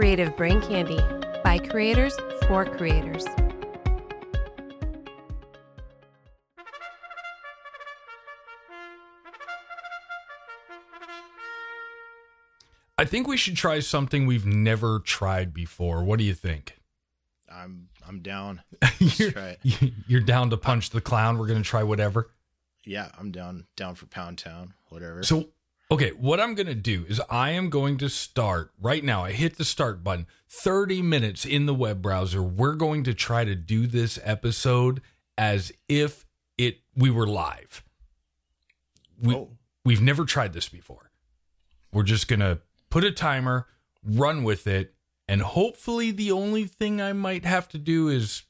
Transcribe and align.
Creative 0.00 0.34
Brain 0.34 0.62
Candy 0.62 0.98
by 1.44 1.58
creators 1.58 2.16
for 2.48 2.64
creators. 2.64 3.26
I 12.96 13.04
think 13.04 13.28
we 13.28 13.36
should 13.36 13.56
try 13.56 13.80
something 13.80 14.26
we've 14.26 14.46
never 14.46 15.00
tried 15.00 15.52
before. 15.52 16.02
What 16.02 16.18
do 16.18 16.24
you 16.24 16.32
think? 16.32 16.80
I'm 17.52 17.90
I'm 18.08 18.20
down. 18.20 18.62
You're, 19.00 19.34
you're 20.06 20.20
down 20.22 20.48
to 20.48 20.56
punch 20.56 20.88
the 20.88 21.02
clown. 21.02 21.36
We're 21.36 21.46
going 21.46 21.62
to 21.62 21.68
try 21.68 21.82
whatever. 21.82 22.30
Yeah, 22.86 23.10
I'm 23.18 23.32
down 23.32 23.66
down 23.76 23.96
for 23.96 24.06
Pound 24.06 24.38
Town, 24.38 24.72
whatever. 24.88 25.22
So, 25.24 25.50
okay, 25.90 26.10
what 26.10 26.40
I'm 26.40 26.54
going 26.54 26.66
to 26.66 26.74
do 26.74 27.04
is 27.08 27.20
I 27.28 27.50
am 27.50 27.68
going 27.68 27.98
to 27.98 28.08
start 28.08 28.70
right 28.80 29.02
now. 29.02 29.24
I 29.24 29.32
hit 29.32 29.56
the 29.58 29.64
start 29.64 30.04
button. 30.04 30.26
30 30.48 31.02
minutes 31.02 31.44
in 31.44 31.66
the 31.66 31.74
web 31.74 32.02
browser. 32.02 32.42
We're 32.42 32.74
going 32.74 33.04
to 33.04 33.14
try 33.14 33.44
to 33.44 33.54
do 33.54 33.86
this 33.86 34.18
episode 34.22 35.00
as 35.36 35.72
if 35.88 36.26
it 36.58 36.80
we 36.94 37.10
were 37.10 37.26
live. 37.26 37.82
We 39.20 39.34
Oh. 39.34 39.56
we've 39.84 40.02
never 40.02 40.24
tried 40.24 40.52
this 40.52 40.68
before. 40.68 41.10
We're 41.92 42.02
just 42.04 42.28
going 42.28 42.40
to 42.40 42.60
put 42.90 43.04
a 43.04 43.10
timer, 43.10 43.66
run 44.02 44.42
with 44.44 44.66
it, 44.66 44.94
and 45.26 45.42
hopefully 45.42 46.10
the 46.10 46.30
only 46.32 46.66
thing 46.66 47.00
I 47.00 47.12
might 47.12 47.44
have 47.44 47.68
to 47.70 47.78
do 47.78 48.08
is 48.08 48.42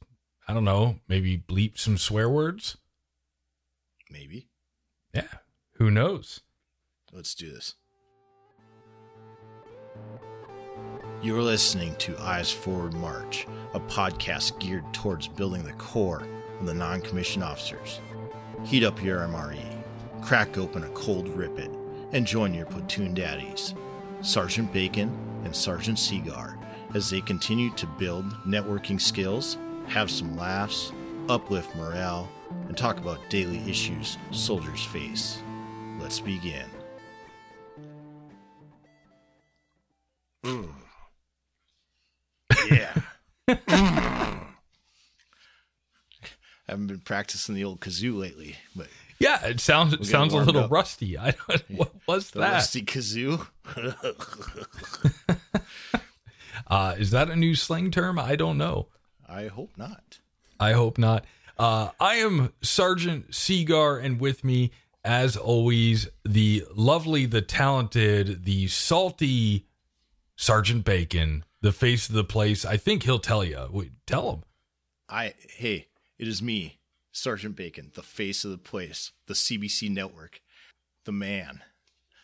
I 0.48 0.55
don't 0.55 0.64
know, 0.64 0.97
maybe 1.06 1.38
bleep 1.38 1.78
some 1.78 1.97
swear 1.97 2.28
words. 2.28 2.77
Maybe. 4.11 4.48
Yeah, 5.14 5.28
who 5.75 5.91
knows? 5.92 6.41
Let's 7.12 7.34
do 7.34 7.52
this. 7.52 7.74
You're 11.23 11.42
listening 11.42 11.96
to 11.96 12.19
Eyes 12.20 12.50
Forward 12.53 12.94
March, 12.94 13.47
a 13.75 13.80
podcast 13.80 14.58
geared 14.61 14.94
towards 14.94 15.27
building 15.27 15.64
the 15.64 15.72
core 15.72 16.27
of 16.61 16.66
the 16.66 16.75
non 16.75 17.00
commissioned 17.00 17.44
officers. 17.44 18.00
Heat 18.64 18.84
up 18.84 19.03
your 19.03 19.20
MRE, 19.20 19.61
crack 20.22 20.56
open 20.56 20.84
a 20.84 20.88
cold 20.91 21.28
Rip 21.28 21.58
It, 21.58 21.70
and 22.12 22.27
join 22.27 22.55
your 22.55 22.66
platoon 22.66 23.12
daddies, 23.12 23.75
Sergeant 24.20 24.72
Bacon 24.72 25.08
and 25.44 25.55
Sergeant 25.55 25.98
Seagar, 25.98 26.56
as 26.94 27.11
they 27.11 27.20
continue 27.20 27.70
to 27.75 27.86
build 27.86 28.25
networking 28.47 29.00
skills, 29.00 29.58
have 29.88 30.11
some 30.11 30.36
laughs, 30.36 30.92
uplift 31.28 31.75
morale, 31.75 32.31
and 32.69 32.77
talk 32.77 32.98
about 32.98 33.28
daily 33.31 33.58
issues 33.69 34.16
soldiers 34.31 34.84
face. 34.84 35.42
Let's 35.98 36.20
begin. 36.20 36.66
Mm. 40.44 40.69
Yeah. 42.70 42.94
Mm. 43.48 44.38
Haven't 46.69 46.86
been 46.86 47.00
practicing 47.00 47.55
the 47.55 47.64
old 47.64 47.80
kazoo 47.80 48.16
lately, 48.19 48.56
but 48.77 48.86
Yeah, 49.19 49.44
it 49.47 49.60
sounds 49.60 49.92
it 49.92 50.05
sounds 50.06 50.32
a 50.32 50.38
little 50.38 50.64
up. 50.64 50.70
rusty. 50.70 51.19
I 51.19 51.32
don't 51.32 51.62
what 51.70 51.92
was 52.06 52.30
the 52.30 52.41
that? 52.41 52.52
rusty 52.52 52.82
kazoo. 52.82 53.47
Uh, 56.66 56.94
is 56.98 57.10
that 57.10 57.28
a 57.28 57.34
new 57.34 57.56
slang 57.56 57.91
term? 57.91 58.16
I 58.16 58.36
don't 58.36 58.56
know. 58.56 58.86
I 59.28 59.48
hope 59.48 59.70
not. 59.77 60.20
I 60.60 60.70
hope 60.72 60.98
not. 60.98 61.25
Uh, 61.58 61.88
I 61.98 62.16
am 62.16 62.52
Sergeant 62.62 63.32
Seagar, 63.32 63.98
and 64.00 64.20
with 64.20 64.44
me, 64.44 64.70
as 65.04 65.36
always, 65.36 66.06
the 66.25 66.64
lovely, 66.77 67.27
the 67.27 67.42
talented, 67.42 68.44
the 68.44 68.69
salty 68.69 69.66
Sergeant 70.44 70.86
Bacon, 70.86 71.44
the 71.60 71.70
face 71.70 72.08
of 72.08 72.14
the 72.14 72.24
place. 72.24 72.64
I 72.64 72.78
think 72.78 73.02
he'll 73.02 73.19
tell 73.19 73.44
you. 73.44 73.69
Wait, 73.70 73.91
tell 74.06 74.33
him. 74.33 74.42
I 75.06 75.34
hey, 75.50 75.88
it 76.19 76.26
is 76.26 76.41
me, 76.41 76.78
Sergeant 77.12 77.56
Bacon, 77.56 77.91
the 77.94 78.03
face 78.03 78.42
of 78.42 78.50
the 78.50 78.56
place, 78.56 79.12
the 79.26 79.34
CBC 79.34 79.91
network, 79.91 80.41
the 81.04 81.12
man. 81.12 81.60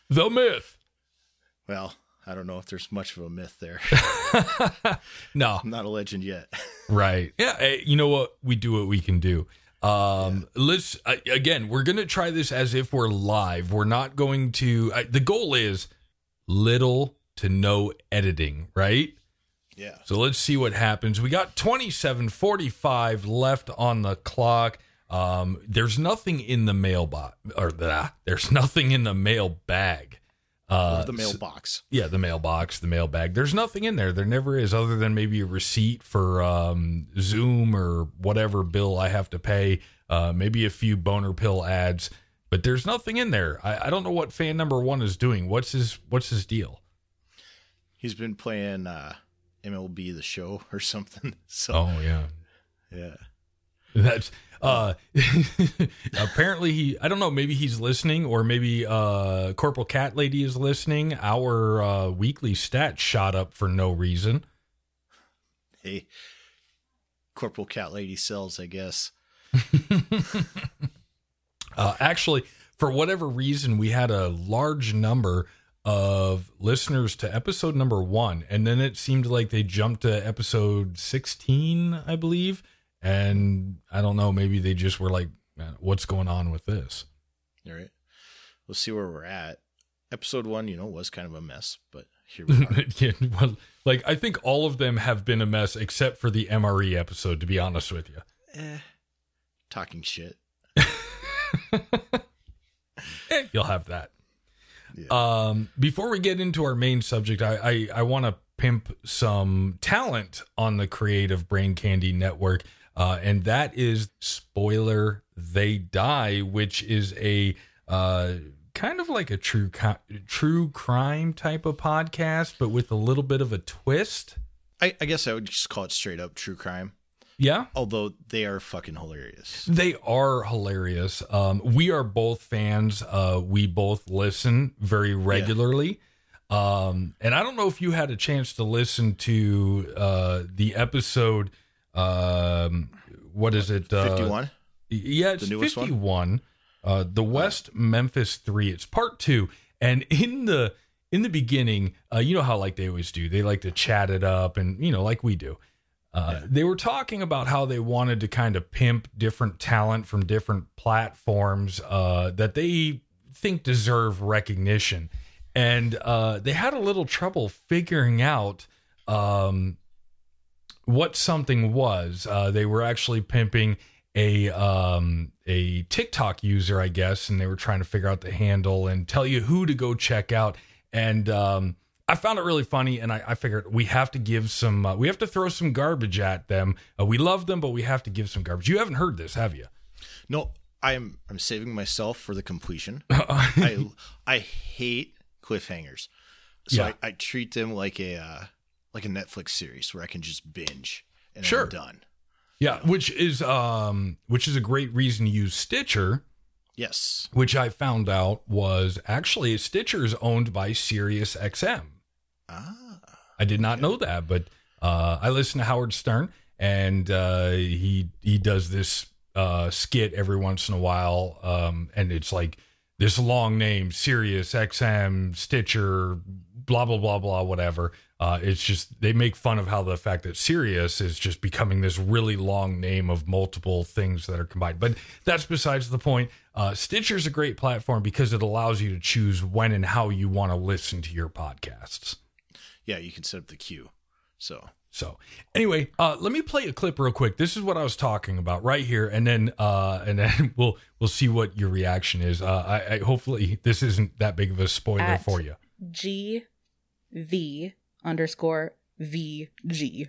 The 0.08 0.30
myth. 0.30 0.78
Well, 1.68 1.92
I 2.26 2.34
don't 2.34 2.46
know 2.46 2.58
if 2.58 2.64
there's 2.64 2.90
much 2.90 3.18
of 3.18 3.22
a 3.22 3.28
myth 3.28 3.58
there. 3.60 3.80
No, 5.34 5.60
I'm 5.62 5.68
not 5.70 5.84
a 5.84 5.88
legend 5.90 6.24
yet. 6.24 6.48
Right. 6.88 7.34
Yeah. 7.38 7.56
eh, 7.58 7.78
You 7.84 7.96
know 7.96 8.08
what? 8.08 8.36
We 8.42 8.56
do 8.56 8.72
what 8.72 8.86
we 8.86 9.00
can 9.00 9.20
do. 9.20 9.46
Um, 9.82 10.48
let's 10.54 10.98
uh, 11.04 11.16
again. 11.30 11.68
We're 11.68 11.82
gonna 11.82 12.06
try 12.06 12.30
this 12.30 12.50
as 12.50 12.72
if 12.72 12.92
we're 12.94 13.08
live. 13.08 13.72
We're 13.72 13.84
not 13.84 14.16
going 14.16 14.52
to. 14.52 14.90
Uh, 14.94 15.02
the 15.08 15.20
goal 15.20 15.54
is 15.54 15.88
little 16.48 17.14
to 17.36 17.48
no 17.48 17.92
editing. 18.10 18.68
Right. 18.74 19.14
yeah. 19.76 19.98
So 20.04 20.18
let's 20.18 20.38
see 20.38 20.56
what 20.56 20.72
happens. 20.72 21.20
We 21.20 21.28
got 21.30 21.56
twenty 21.56 21.90
seven 21.90 22.28
forty 22.28 22.68
five 22.68 23.24
left 23.26 23.70
on 23.78 24.02
the 24.02 24.16
clock. 24.16 24.78
Um, 25.08 25.60
there's 25.68 25.98
nothing 25.98 26.40
in 26.40 26.64
the 26.64 26.74
mailbox, 26.74 27.36
or 27.56 27.70
blah, 27.70 28.10
there's 28.24 28.50
nothing 28.50 28.90
in 28.92 29.04
the 29.04 29.14
mail 29.14 29.48
bag. 29.48 30.18
Uh, 30.68 31.04
the 31.04 31.12
mailbox. 31.12 31.84
yeah, 31.90 32.08
the 32.08 32.18
mailbox, 32.18 32.80
the 32.80 32.88
mailbag. 32.88 33.34
There's 33.34 33.54
nothing 33.54 33.84
in 33.84 33.94
there. 33.94 34.10
There 34.10 34.24
never 34.24 34.58
is, 34.58 34.74
other 34.74 34.96
than 34.96 35.14
maybe 35.14 35.40
a 35.40 35.46
receipt 35.46 36.02
for 36.02 36.42
um, 36.42 37.06
Zoom 37.20 37.76
or 37.76 38.08
whatever 38.18 38.64
bill 38.64 38.98
I 38.98 39.10
have 39.10 39.30
to 39.30 39.38
pay. 39.38 39.78
Uh, 40.10 40.32
maybe 40.34 40.64
a 40.64 40.70
few 40.70 40.96
boner 40.96 41.32
pill 41.32 41.64
ads, 41.64 42.10
but 42.50 42.64
there's 42.64 42.84
nothing 42.84 43.16
in 43.16 43.30
there. 43.30 43.60
I, 43.62 43.86
I 43.86 43.90
don't 43.90 44.02
know 44.02 44.10
what 44.10 44.32
fan 44.32 44.56
number 44.56 44.80
one 44.80 45.02
is 45.02 45.16
doing. 45.16 45.48
What's 45.48 45.70
his 45.70 46.00
What's 46.08 46.30
his 46.30 46.44
deal? 46.44 46.80
He's 47.96 48.14
been 48.14 48.34
playing 48.34 48.86
uh, 48.86 49.14
MLB 49.64 50.14
the 50.14 50.22
show 50.22 50.62
or 50.72 50.80
something. 50.80 51.34
So 51.46 51.72
Oh 51.74 52.00
yeah, 52.00 52.26
yeah. 52.94 53.14
That's 53.94 54.30
uh 54.62 54.94
apparently 56.18 56.72
he 56.72 56.98
I 57.00 57.08
don't 57.08 57.18
know, 57.18 57.30
maybe 57.30 57.54
he's 57.54 57.80
listening 57.80 58.24
or 58.24 58.44
maybe 58.44 58.86
uh 58.86 59.52
Corporal 59.54 59.86
Cat 59.86 60.16
Lady 60.16 60.42
is 60.42 60.56
listening. 60.56 61.14
Our 61.14 61.82
uh 61.82 62.08
weekly 62.10 62.52
stats 62.52 62.98
shot 62.98 63.34
up 63.34 63.52
for 63.54 63.68
no 63.68 63.90
reason. 63.90 64.44
Hey, 65.82 66.06
Corporal 67.34 67.66
Cat 67.66 67.92
Lady 67.92 68.16
sells, 68.16 68.60
I 68.60 68.66
guess. 68.66 69.12
Uh 71.76 71.94
actually, 72.00 72.42
for 72.78 72.90
whatever 72.90 73.28
reason, 73.28 73.76
we 73.76 73.90
had 73.90 74.10
a 74.10 74.28
large 74.28 74.94
number 74.94 75.46
of 75.86 76.50
listeners 76.58 77.14
to 77.14 77.32
episode 77.32 77.76
number 77.76 78.02
1 78.02 78.44
and 78.50 78.66
then 78.66 78.80
it 78.80 78.96
seemed 78.96 79.24
like 79.24 79.50
they 79.50 79.62
jumped 79.62 80.02
to 80.02 80.26
episode 80.26 80.98
16, 80.98 82.02
I 82.06 82.16
believe, 82.16 82.62
and 83.00 83.76
I 83.90 84.02
don't 84.02 84.16
know, 84.16 84.32
maybe 84.32 84.58
they 84.58 84.74
just 84.74 84.98
were 84.98 85.10
like 85.10 85.28
"Man, 85.56 85.76
what's 85.78 86.04
going 86.04 86.26
on 86.26 86.50
with 86.50 86.66
this? 86.66 87.04
All 87.66 87.74
right. 87.74 87.90
We'll 88.66 88.74
see 88.74 88.90
where 88.90 89.08
we're 89.08 89.24
at. 89.24 89.60
Episode 90.12 90.46
one, 90.46 90.68
you 90.68 90.76
know, 90.76 90.86
was 90.86 91.08
kind 91.08 91.26
of 91.26 91.34
a 91.34 91.40
mess, 91.40 91.78
but 91.92 92.06
here 92.26 92.46
we 92.46 92.64
are. 92.64 92.84
yeah, 92.98 93.12
well, 93.40 93.56
like 93.84 94.02
I 94.06 94.16
think 94.16 94.38
all 94.42 94.66
of 94.66 94.78
them 94.78 94.96
have 94.98 95.24
been 95.24 95.40
a 95.40 95.46
mess 95.46 95.76
except 95.76 96.18
for 96.18 96.30
the 96.30 96.46
MRE 96.46 96.96
episode. 96.96 97.40
To 97.40 97.46
be 97.46 97.58
honest 97.58 97.92
with 97.92 98.08
you, 98.08 98.18
eh, 98.54 98.78
talking 99.70 100.02
shit. 100.02 100.36
You'll 103.52 103.64
have 103.64 103.86
that. 103.86 104.10
Yeah. 104.96 105.06
Um, 105.10 105.68
before 105.78 106.10
we 106.10 106.18
get 106.18 106.40
into 106.40 106.64
our 106.64 106.74
main 106.74 107.02
subject, 107.02 107.42
I 107.42 107.56
I, 107.56 107.88
I 107.96 108.02
want 108.02 108.24
to 108.24 108.34
pimp 108.56 108.96
some 109.04 109.78
talent 109.80 110.42
on 110.56 110.78
the 110.78 110.86
Creative 110.86 111.46
Brain 111.48 111.74
Candy 111.74 112.12
Network, 112.12 112.62
uh, 112.96 113.18
and 113.22 113.44
that 113.44 113.76
is 113.76 114.08
spoiler 114.20 115.22
they 115.36 115.78
die, 115.78 116.40
which 116.40 116.82
is 116.82 117.14
a 117.18 117.54
uh, 117.88 118.34
kind 118.74 119.00
of 119.00 119.08
like 119.08 119.30
a 119.30 119.36
true 119.36 119.68
co- 119.68 119.96
true 120.26 120.70
crime 120.70 121.32
type 121.32 121.66
of 121.66 121.76
podcast, 121.76 122.54
but 122.58 122.70
with 122.70 122.90
a 122.90 122.96
little 122.96 123.22
bit 123.22 123.40
of 123.40 123.52
a 123.52 123.58
twist. 123.58 124.38
I, 124.80 124.94
I 125.00 125.06
guess 125.06 125.26
I 125.26 125.32
would 125.32 125.46
just 125.46 125.68
call 125.70 125.84
it 125.84 125.92
straight 125.92 126.20
up 126.20 126.34
true 126.34 126.56
crime. 126.56 126.92
Yeah. 127.38 127.66
Although 127.74 128.12
they 128.28 128.44
are 128.46 128.60
fucking 128.60 128.96
hilarious. 128.96 129.64
They 129.66 129.94
are 130.02 130.42
hilarious. 130.44 131.22
Um, 131.28 131.60
we 131.64 131.90
are 131.90 132.02
both 132.02 132.42
fans. 132.42 133.02
Uh, 133.02 133.40
we 133.44 133.66
both 133.66 134.08
listen 134.08 134.74
very 134.78 135.14
regularly. 135.14 136.00
Um, 136.48 137.14
and 137.20 137.34
I 137.34 137.42
don't 137.42 137.56
know 137.56 137.68
if 137.68 137.82
you 137.82 137.90
had 137.90 138.10
a 138.10 138.16
chance 138.16 138.52
to 138.54 138.64
listen 138.64 139.16
to 139.16 139.92
uh, 139.96 140.42
the 140.52 140.74
episode. 140.76 141.50
Um, 141.94 142.90
what 143.32 143.54
is 143.54 143.70
it? 143.70 143.92
Uh, 143.92 144.08
51? 144.16 144.50
Yeah, 144.88 145.32
it's 145.32 145.44
The 145.44 145.50
newest 145.50 145.76
one? 145.76 145.86
51. 145.88 146.40
Uh, 146.84 147.04
the 147.06 147.24
West 147.24 147.74
Memphis 147.74 148.36
3. 148.36 148.70
It's 148.70 148.86
part 148.86 149.18
2. 149.18 149.48
And 149.80 150.06
in 150.08 150.46
the 150.46 150.74
in 151.12 151.22
the 151.22 151.28
beginning, 151.28 151.94
uh, 152.12 152.18
you 152.18 152.34
know 152.34 152.42
how 152.42 152.56
like 152.56 152.76
they 152.76 152.88
always 152.88 153.12
do. 153.12 153.28
They 153.28 153.42
like 153.42 153.60
to 153.62 153.70
chat 153.70 154.10
it 154.10 154.24
up 154.24 154.56
and 154.56 154.82
you 154.82 154.90
know 154.90 155.02
like 155.02 155.22
we 155.22 155.36
do. 155.36 155.58
Uh, 156.16 156.40
They 156.48 156.64
were 156.64 156.76
talking 156.76 157.20
about 157.20 157.46
how 157.46 157.66
they 157.66 157.78
wanted 157.78 158.20
to 158.20 158.28
kind 158.28 158.56
of 158.56 158.70
pimp 158.70 159.08
different 159.16 159.58
talent 159.58 160.06
from 160.06 160.24
different 160.24 160.74
platforms 160.76 161.80
uh, 161.86 162.30
that 162.32 162.54
they 162.54 163.02
think 163.34 163.62
deserve 163.62 164.22
recognition, 164.22 165.10
and 165.54 165.94
uh, 165.96 166.38
they 166.38 166.52
had 166.52 166.72
a 166.72 166.78
little 166.78 167.04
trouble 167.04 167.50
figuring 167.50 168.22
out 168.22 168.66
um, 169.06 169.76
what 170.86 171.16
something 171.16 171.74
was. 171.74 172.26
Uh, 172.26 172.50
they 172.50 172.64
were 172.64 172.82
actually 172.82 173.20
pimping 173.20 173.76
a 174.14 174.48
um, 174.50 175.32
a 175.46 175.82
TikTok 175.82 176.42
user, 176.42 176.80
I 176.80 176.88
guess, 176.88 177.28
and 177.28 177.38
they 177.38 177.46
were 177.46 177.56
trying 177.56 177.80
to 177.80 177.84
figure 177.84 178.08
out 178.08 178.22
the 178.22 178.32
handle 178.32 178.88
and 178.88 179.06
tell 179.06 179.26
you 179.26 179.42
who 179.42 179.66
to 179.66 179.74
go 179.74 179.92
check 179.94 180.32
out. 180.32 180.56
And 180.94 181.28
um, 181.28 181.76
I 182.08 182.14
found 182.14 182.38
it 182.38 182.42
really 182.42 182.62
funny, 182.62 183.00
and 183.00 183.12
I, 183.12 183.22
I 183.26 183.34
figured 183.34 183.72
we 183.72 183.86
have 183.86 184.10
to 184.12 184.18
give 184.20 184.50
some, 184.50 184.86
uh, 184.86 184.94
we 184.94 185.08
have 185.08 185.18
to 185.18 185.26
throw 185.26 185.48
some 185.48 185.72
garbage 185.72 186.20
at 186.20 186.46
them. 186.46 186.76
Uh, 187.00 187.04
we 187.04 187.18
love 187.18 187.46
them, 187.46 187.60
but 187.60 187.70
we 187.70 187.82
have 187.82 188.02
to 188.04 188.10
give 188.10 188.30
some 188.30 188.44
garbage. 188.44 188.68
You 188.68 188.78
haven't 188.78 188.94
heard 188.94 189.16
this, 189.16 189.34
have 189.34 189.56
you? 189.56 189.66
No, 190.28 190.52
I'm 190.82 191.18
I'm 191.28 191.38
saving 191.40 191.74
myself 191.74 192.16
for 192.16 192.34
the 192.34 192.42
completion. 192.42 193.02
I 193.10 193.86
I 194.26 194.38
hate 194.38 195.14
cliffhangers, 195.42 196.08
so 196.68 196.84
Yeah. 196.86 196.92
I, 197.02 197.08
I 197.08 197.10
treat 197.12 197.54
them 197.54 197.72
like 197.72 197.98
a 197.98 198.16
uh, 198.16 198.44
like 198.94 199.04
a 199.04 199.08
Netflix 199.08 199.50
series 199.50 199.92
where 199.92 200.02
I 200.02 200.06
can 200.06 200.20
just 200.22 200.52
binge 200.52 201.04
and 201.34 201.44
Sure. 201.44 201.62
I'm 201.64 201.68
done. 201.70 202.04
Yeah, 202.60 202.80
which 202.86 203.10
is 203.10 203.42
um, 203.42 204.18
which 204.28 204.46
is 204.46 204.54
a 204.54 204.60
great 204.60 204.92
reason 204.94 205.26
to 205.26 205.32
use 205.32 205.54
Stitcher. 205.54 206.22
Yes. 206.76 207.28
which 207.32 207.56
I 207.56 207.70
found 207.70 208.06
out 208.06 208.42
was 208.46 208.98
actually 209.06 209.56
Stitcher 209.56 210.04
is 210.04 210.14
owned 210.20 210.52
by 210.52 210.72
Sirius 210.74 211.34
XM. 211.34 211.80
Ah. 212.48 212.96
I 213.38 213.44
did 213.44 213.60
not 213.60 213.80
know 213.80 213.96
that, 213.96 214.26
but 214.26 214.44
uh, 214.80 215.18
I 215.20 215.30
listen 215.30 215.58
to 215.58 215.64
Howard 215.64 215.92
Stern, 215.92 216.32
and 216.58 217.10
uh, 217.10 217.50
he 217.50 218.10
he 218.20 218.38
does 218.38 218.70
this 218.70 219.06
uh, 219.34 219.70
skit 219.70 220.14
every 220.14 220.36
once 220.36 220.68
in 220.68 220.74
a 220.74 220.78
while, 220.78 221.38
um, 221.42 221.90
and 221.94 222.12
it's 222.12 222.32
like 222.32 222.58
this 222.98 223.18
long 223.18 223.58
name: 223.58 223.90
Sirius 223.92 224.54
XM, 224.54 225.36
Stitcher, 225.36 226.18
blah 226.24 226.84
blah 226.84 226.98
blah 226.98 227.18
blah, 227.18 227.42
whatever. 227.42 227.92
Uh, 228.18 228.38
it's 228.40 228.64
just 228.64 228.98
they 229.02 229.12
make 229.12 229.36
fun 229.36 229.58
of 229.58 229.68
how 229.68 229.82
the 229.82 229.96
fact 229.98 230.22
that 230.22 230.38
Sirius 230.38 231.02
is 231.02 231.18
just 231.18 231.42
becoming 231.42 231.82
this 231.82 231.98
really 231.98 232.36
long 232.36 232.80
name 232.80 233.10
of 233.10 233.28
multiple 233.28 233.84
things 233.84 234.26
that 234.26 234.40
are 234.40 234.46
combined. 234.46 234.80
But 234.80 234.94
that's 235.24 235.44
besides 235.44 235.90
the 235.90 235.98
point. 235.98 236.30
Uh, 236.54 236.72
Stitcher's 236.72 237.26
a 237.26 237.30
great 237.30 237.58
platform 237.58 238.02
because 238.02 238.32
it 238.32 238.40
allows 238.40 238.80
you 238.80 238.94
to 238.94 239.00
choose 239.00 239.44
when 239.44 239.72
and 239.72 239.84
how 239.84 240.08
you 240.08 240.30
want 240.30 240.50
to 240.52 240.56
listen 240.56 241.02
to 241.02 241.12
your 241.12 241.28
podcasts. 241.28 242.16
Yeah, 242.86 242.98
you 242.98 243.12
can 243.12 243.24
set 243.24 243.38
up 243.38 243.46
the 243.48 243.56
queue. 243.56 243.90
So 244.38 244.68
So 244.90 245.18
anyway, 245.54 245.90
uh, 245.98 246.16
let 246.18 246.32
me 246.32 246.40
play 246.40 246.66
a 246.66 246.72
clip 246.72 246.98
real 246.98 247.12
quick. 247.12 247.36
This 247.36 247.56
is 247.56 247.62
what 247.62 247.76
I 247.76 247.82
was 247.82 247.96
talking 247.96 248.38
about 248.38 248.64
right 248.64 248.84
here, 248.84 249.06
and 249.06 249.26
then 249.26 249.52
uh, 249.58 250.04
and 250.06 250.18
then 250.18 250.54
we'll 250.56 250.78
we'll 250.98 251.08
see 251.08 251.28
what 251.28 251.58
your 251.58 251.68
reaction 251.68 252.22
is. 252.22 252.40
Uh, 252.40 252.64
I, 252.66 252.94
I 252.94 252.98
hopefully 253.00 253.58
this 253.62 253.82
isn't 253.82 254.18
that 254.20 254.36
big 254.36 254.50
of 254.50 254.60
a 254.60 254.68
spoiler 254.68 255.02
At- 255.02 255.24
for 255.24 255.40
you. 255.40 255.56
G 255.90 256.44
V 257.12 257.74
underscore 258.04 258.72
V 258.98 259.48
G. 259.66 260.08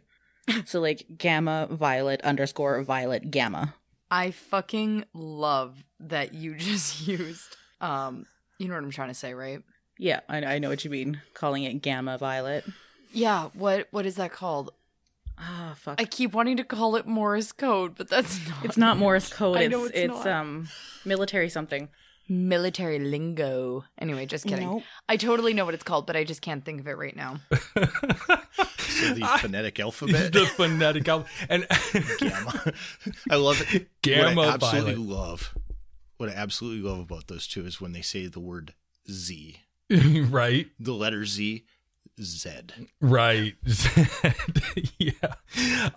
So 0.66 0.80
like 0.80 1.06
gamma 1.18 1.68
violet 1.70 2.22
underscore 2.22 2.82
violet 2.84 3.30
gamma. 3.32 3.76
I 4.10 4.32
fucking 4.32 5.04
love 5.14 5.84
that 6.00 6.34
you 6.34 6.56
just 6.58 7.06
used 7.06 7.58
um 7.82 8.26
you 8.58 8.68
know 8.68 8.76
what 8.76 8.84
I'm 8.84 8.92
trying 8.92 9.10
to 9.10 9.14
say, 9.14 9.34
right? 9.34 9.62
Yeah, 10.00 10.20
I, 10.30 10.38
I 10.44 10.60
know 10.60 10.70
what 10.70 10.84
you 10.86 10.92
mean. 10.92 11.22
Calling 11.34 11.64
it 11.64 11.82
gamma 11.82 12.18
violet. 12.18 12.66
Yeah, 13.12 13.50
what 13.54 13.88
what 13.92 14.06
is 14.06 14.16
that 14.16 14.32
called? 14.32 14.72
Ah, 15.40 15.74
fuck. 15.78 16.02
I 16.02 16.06
keep 16.06 16.34
wanting 16.34 16.58
to 16.58 16.64
call 16.64 16.96
it 16.96 17.06
Morse 17.06 17.52
code, 17.52 17.96
but 17.96 18.10
that's 18.10 18.40
not 18.48 18.66
it's 18.66 18.78
not 18.78 18.98
Morse 18.98 19.32
code. 19.34 19.58
I 19.58 19.62
It's 19.64 19.72
know 19.72 19.86
it's, 19.86 19.94
it's 19.96 20.26
not. 20.26 20.28
um 20.28 20.68
military 21.06 21.50
something. 21.50 21.90
military 22.30 23.00
lingo. 23.00 23.86
Anyway, 23.98 24.26
just 24.26 24.46
kidding. 24.46 24.68
Nope. 24.68 24.84
I 25.08 25.16
totally 25.18 25.54
know 25.54 25.64
what 25.66 25.74
it's 25.74 25.84
called, 25.84 26.06
but 26.08 26.16
I 26.16 26.24
just 26.24 26.42
can't 26.42 26.64
think 26.66 26.80
of 26.82 26.88
it 26.88 26.98
right 26.98 27.16
now. 27.16 27.40
so 27.80 29.14
the 29.14 29.38
phonetic 29.42 29.80
alphabet. 29.80 30.34
the 30.34 30.46
phonetic 30.46 31.08
alphabet. 31.08 31.48
and 31.50 31.66
gamma. 32.20 32.74
I 33.30 33.36
love 33.36 33.64
it. 33.74 33.88
Gamma 34.02 34.36
what 34.36 34.48
I 34.50 34.54
absolutely 34.54 34.94
violet. 34.96 35.08
love. 35.10 35.58
What 36.18 36.30
I 36.30 36.34
absolutely 36.34 36.82
love 36.90 37.00
about 37.00 37.28
those 37.28 37.48
two 37.48 37.66
is 37.66 37.80
when 37.80 37.92
they 37.94 38.02
say 38.02 38.28
the 38.28 38.40
word 38.40 38.74
Z. 39.10 39.62
right, 40.30 40.68
The 40.80 40.94
letter 40.94 41.26
Z, 41.26 41.66
Z. 42.22 42.50
right, 43.00 43.56
Z. 43.68 43.90
yeah. 44.98 45.12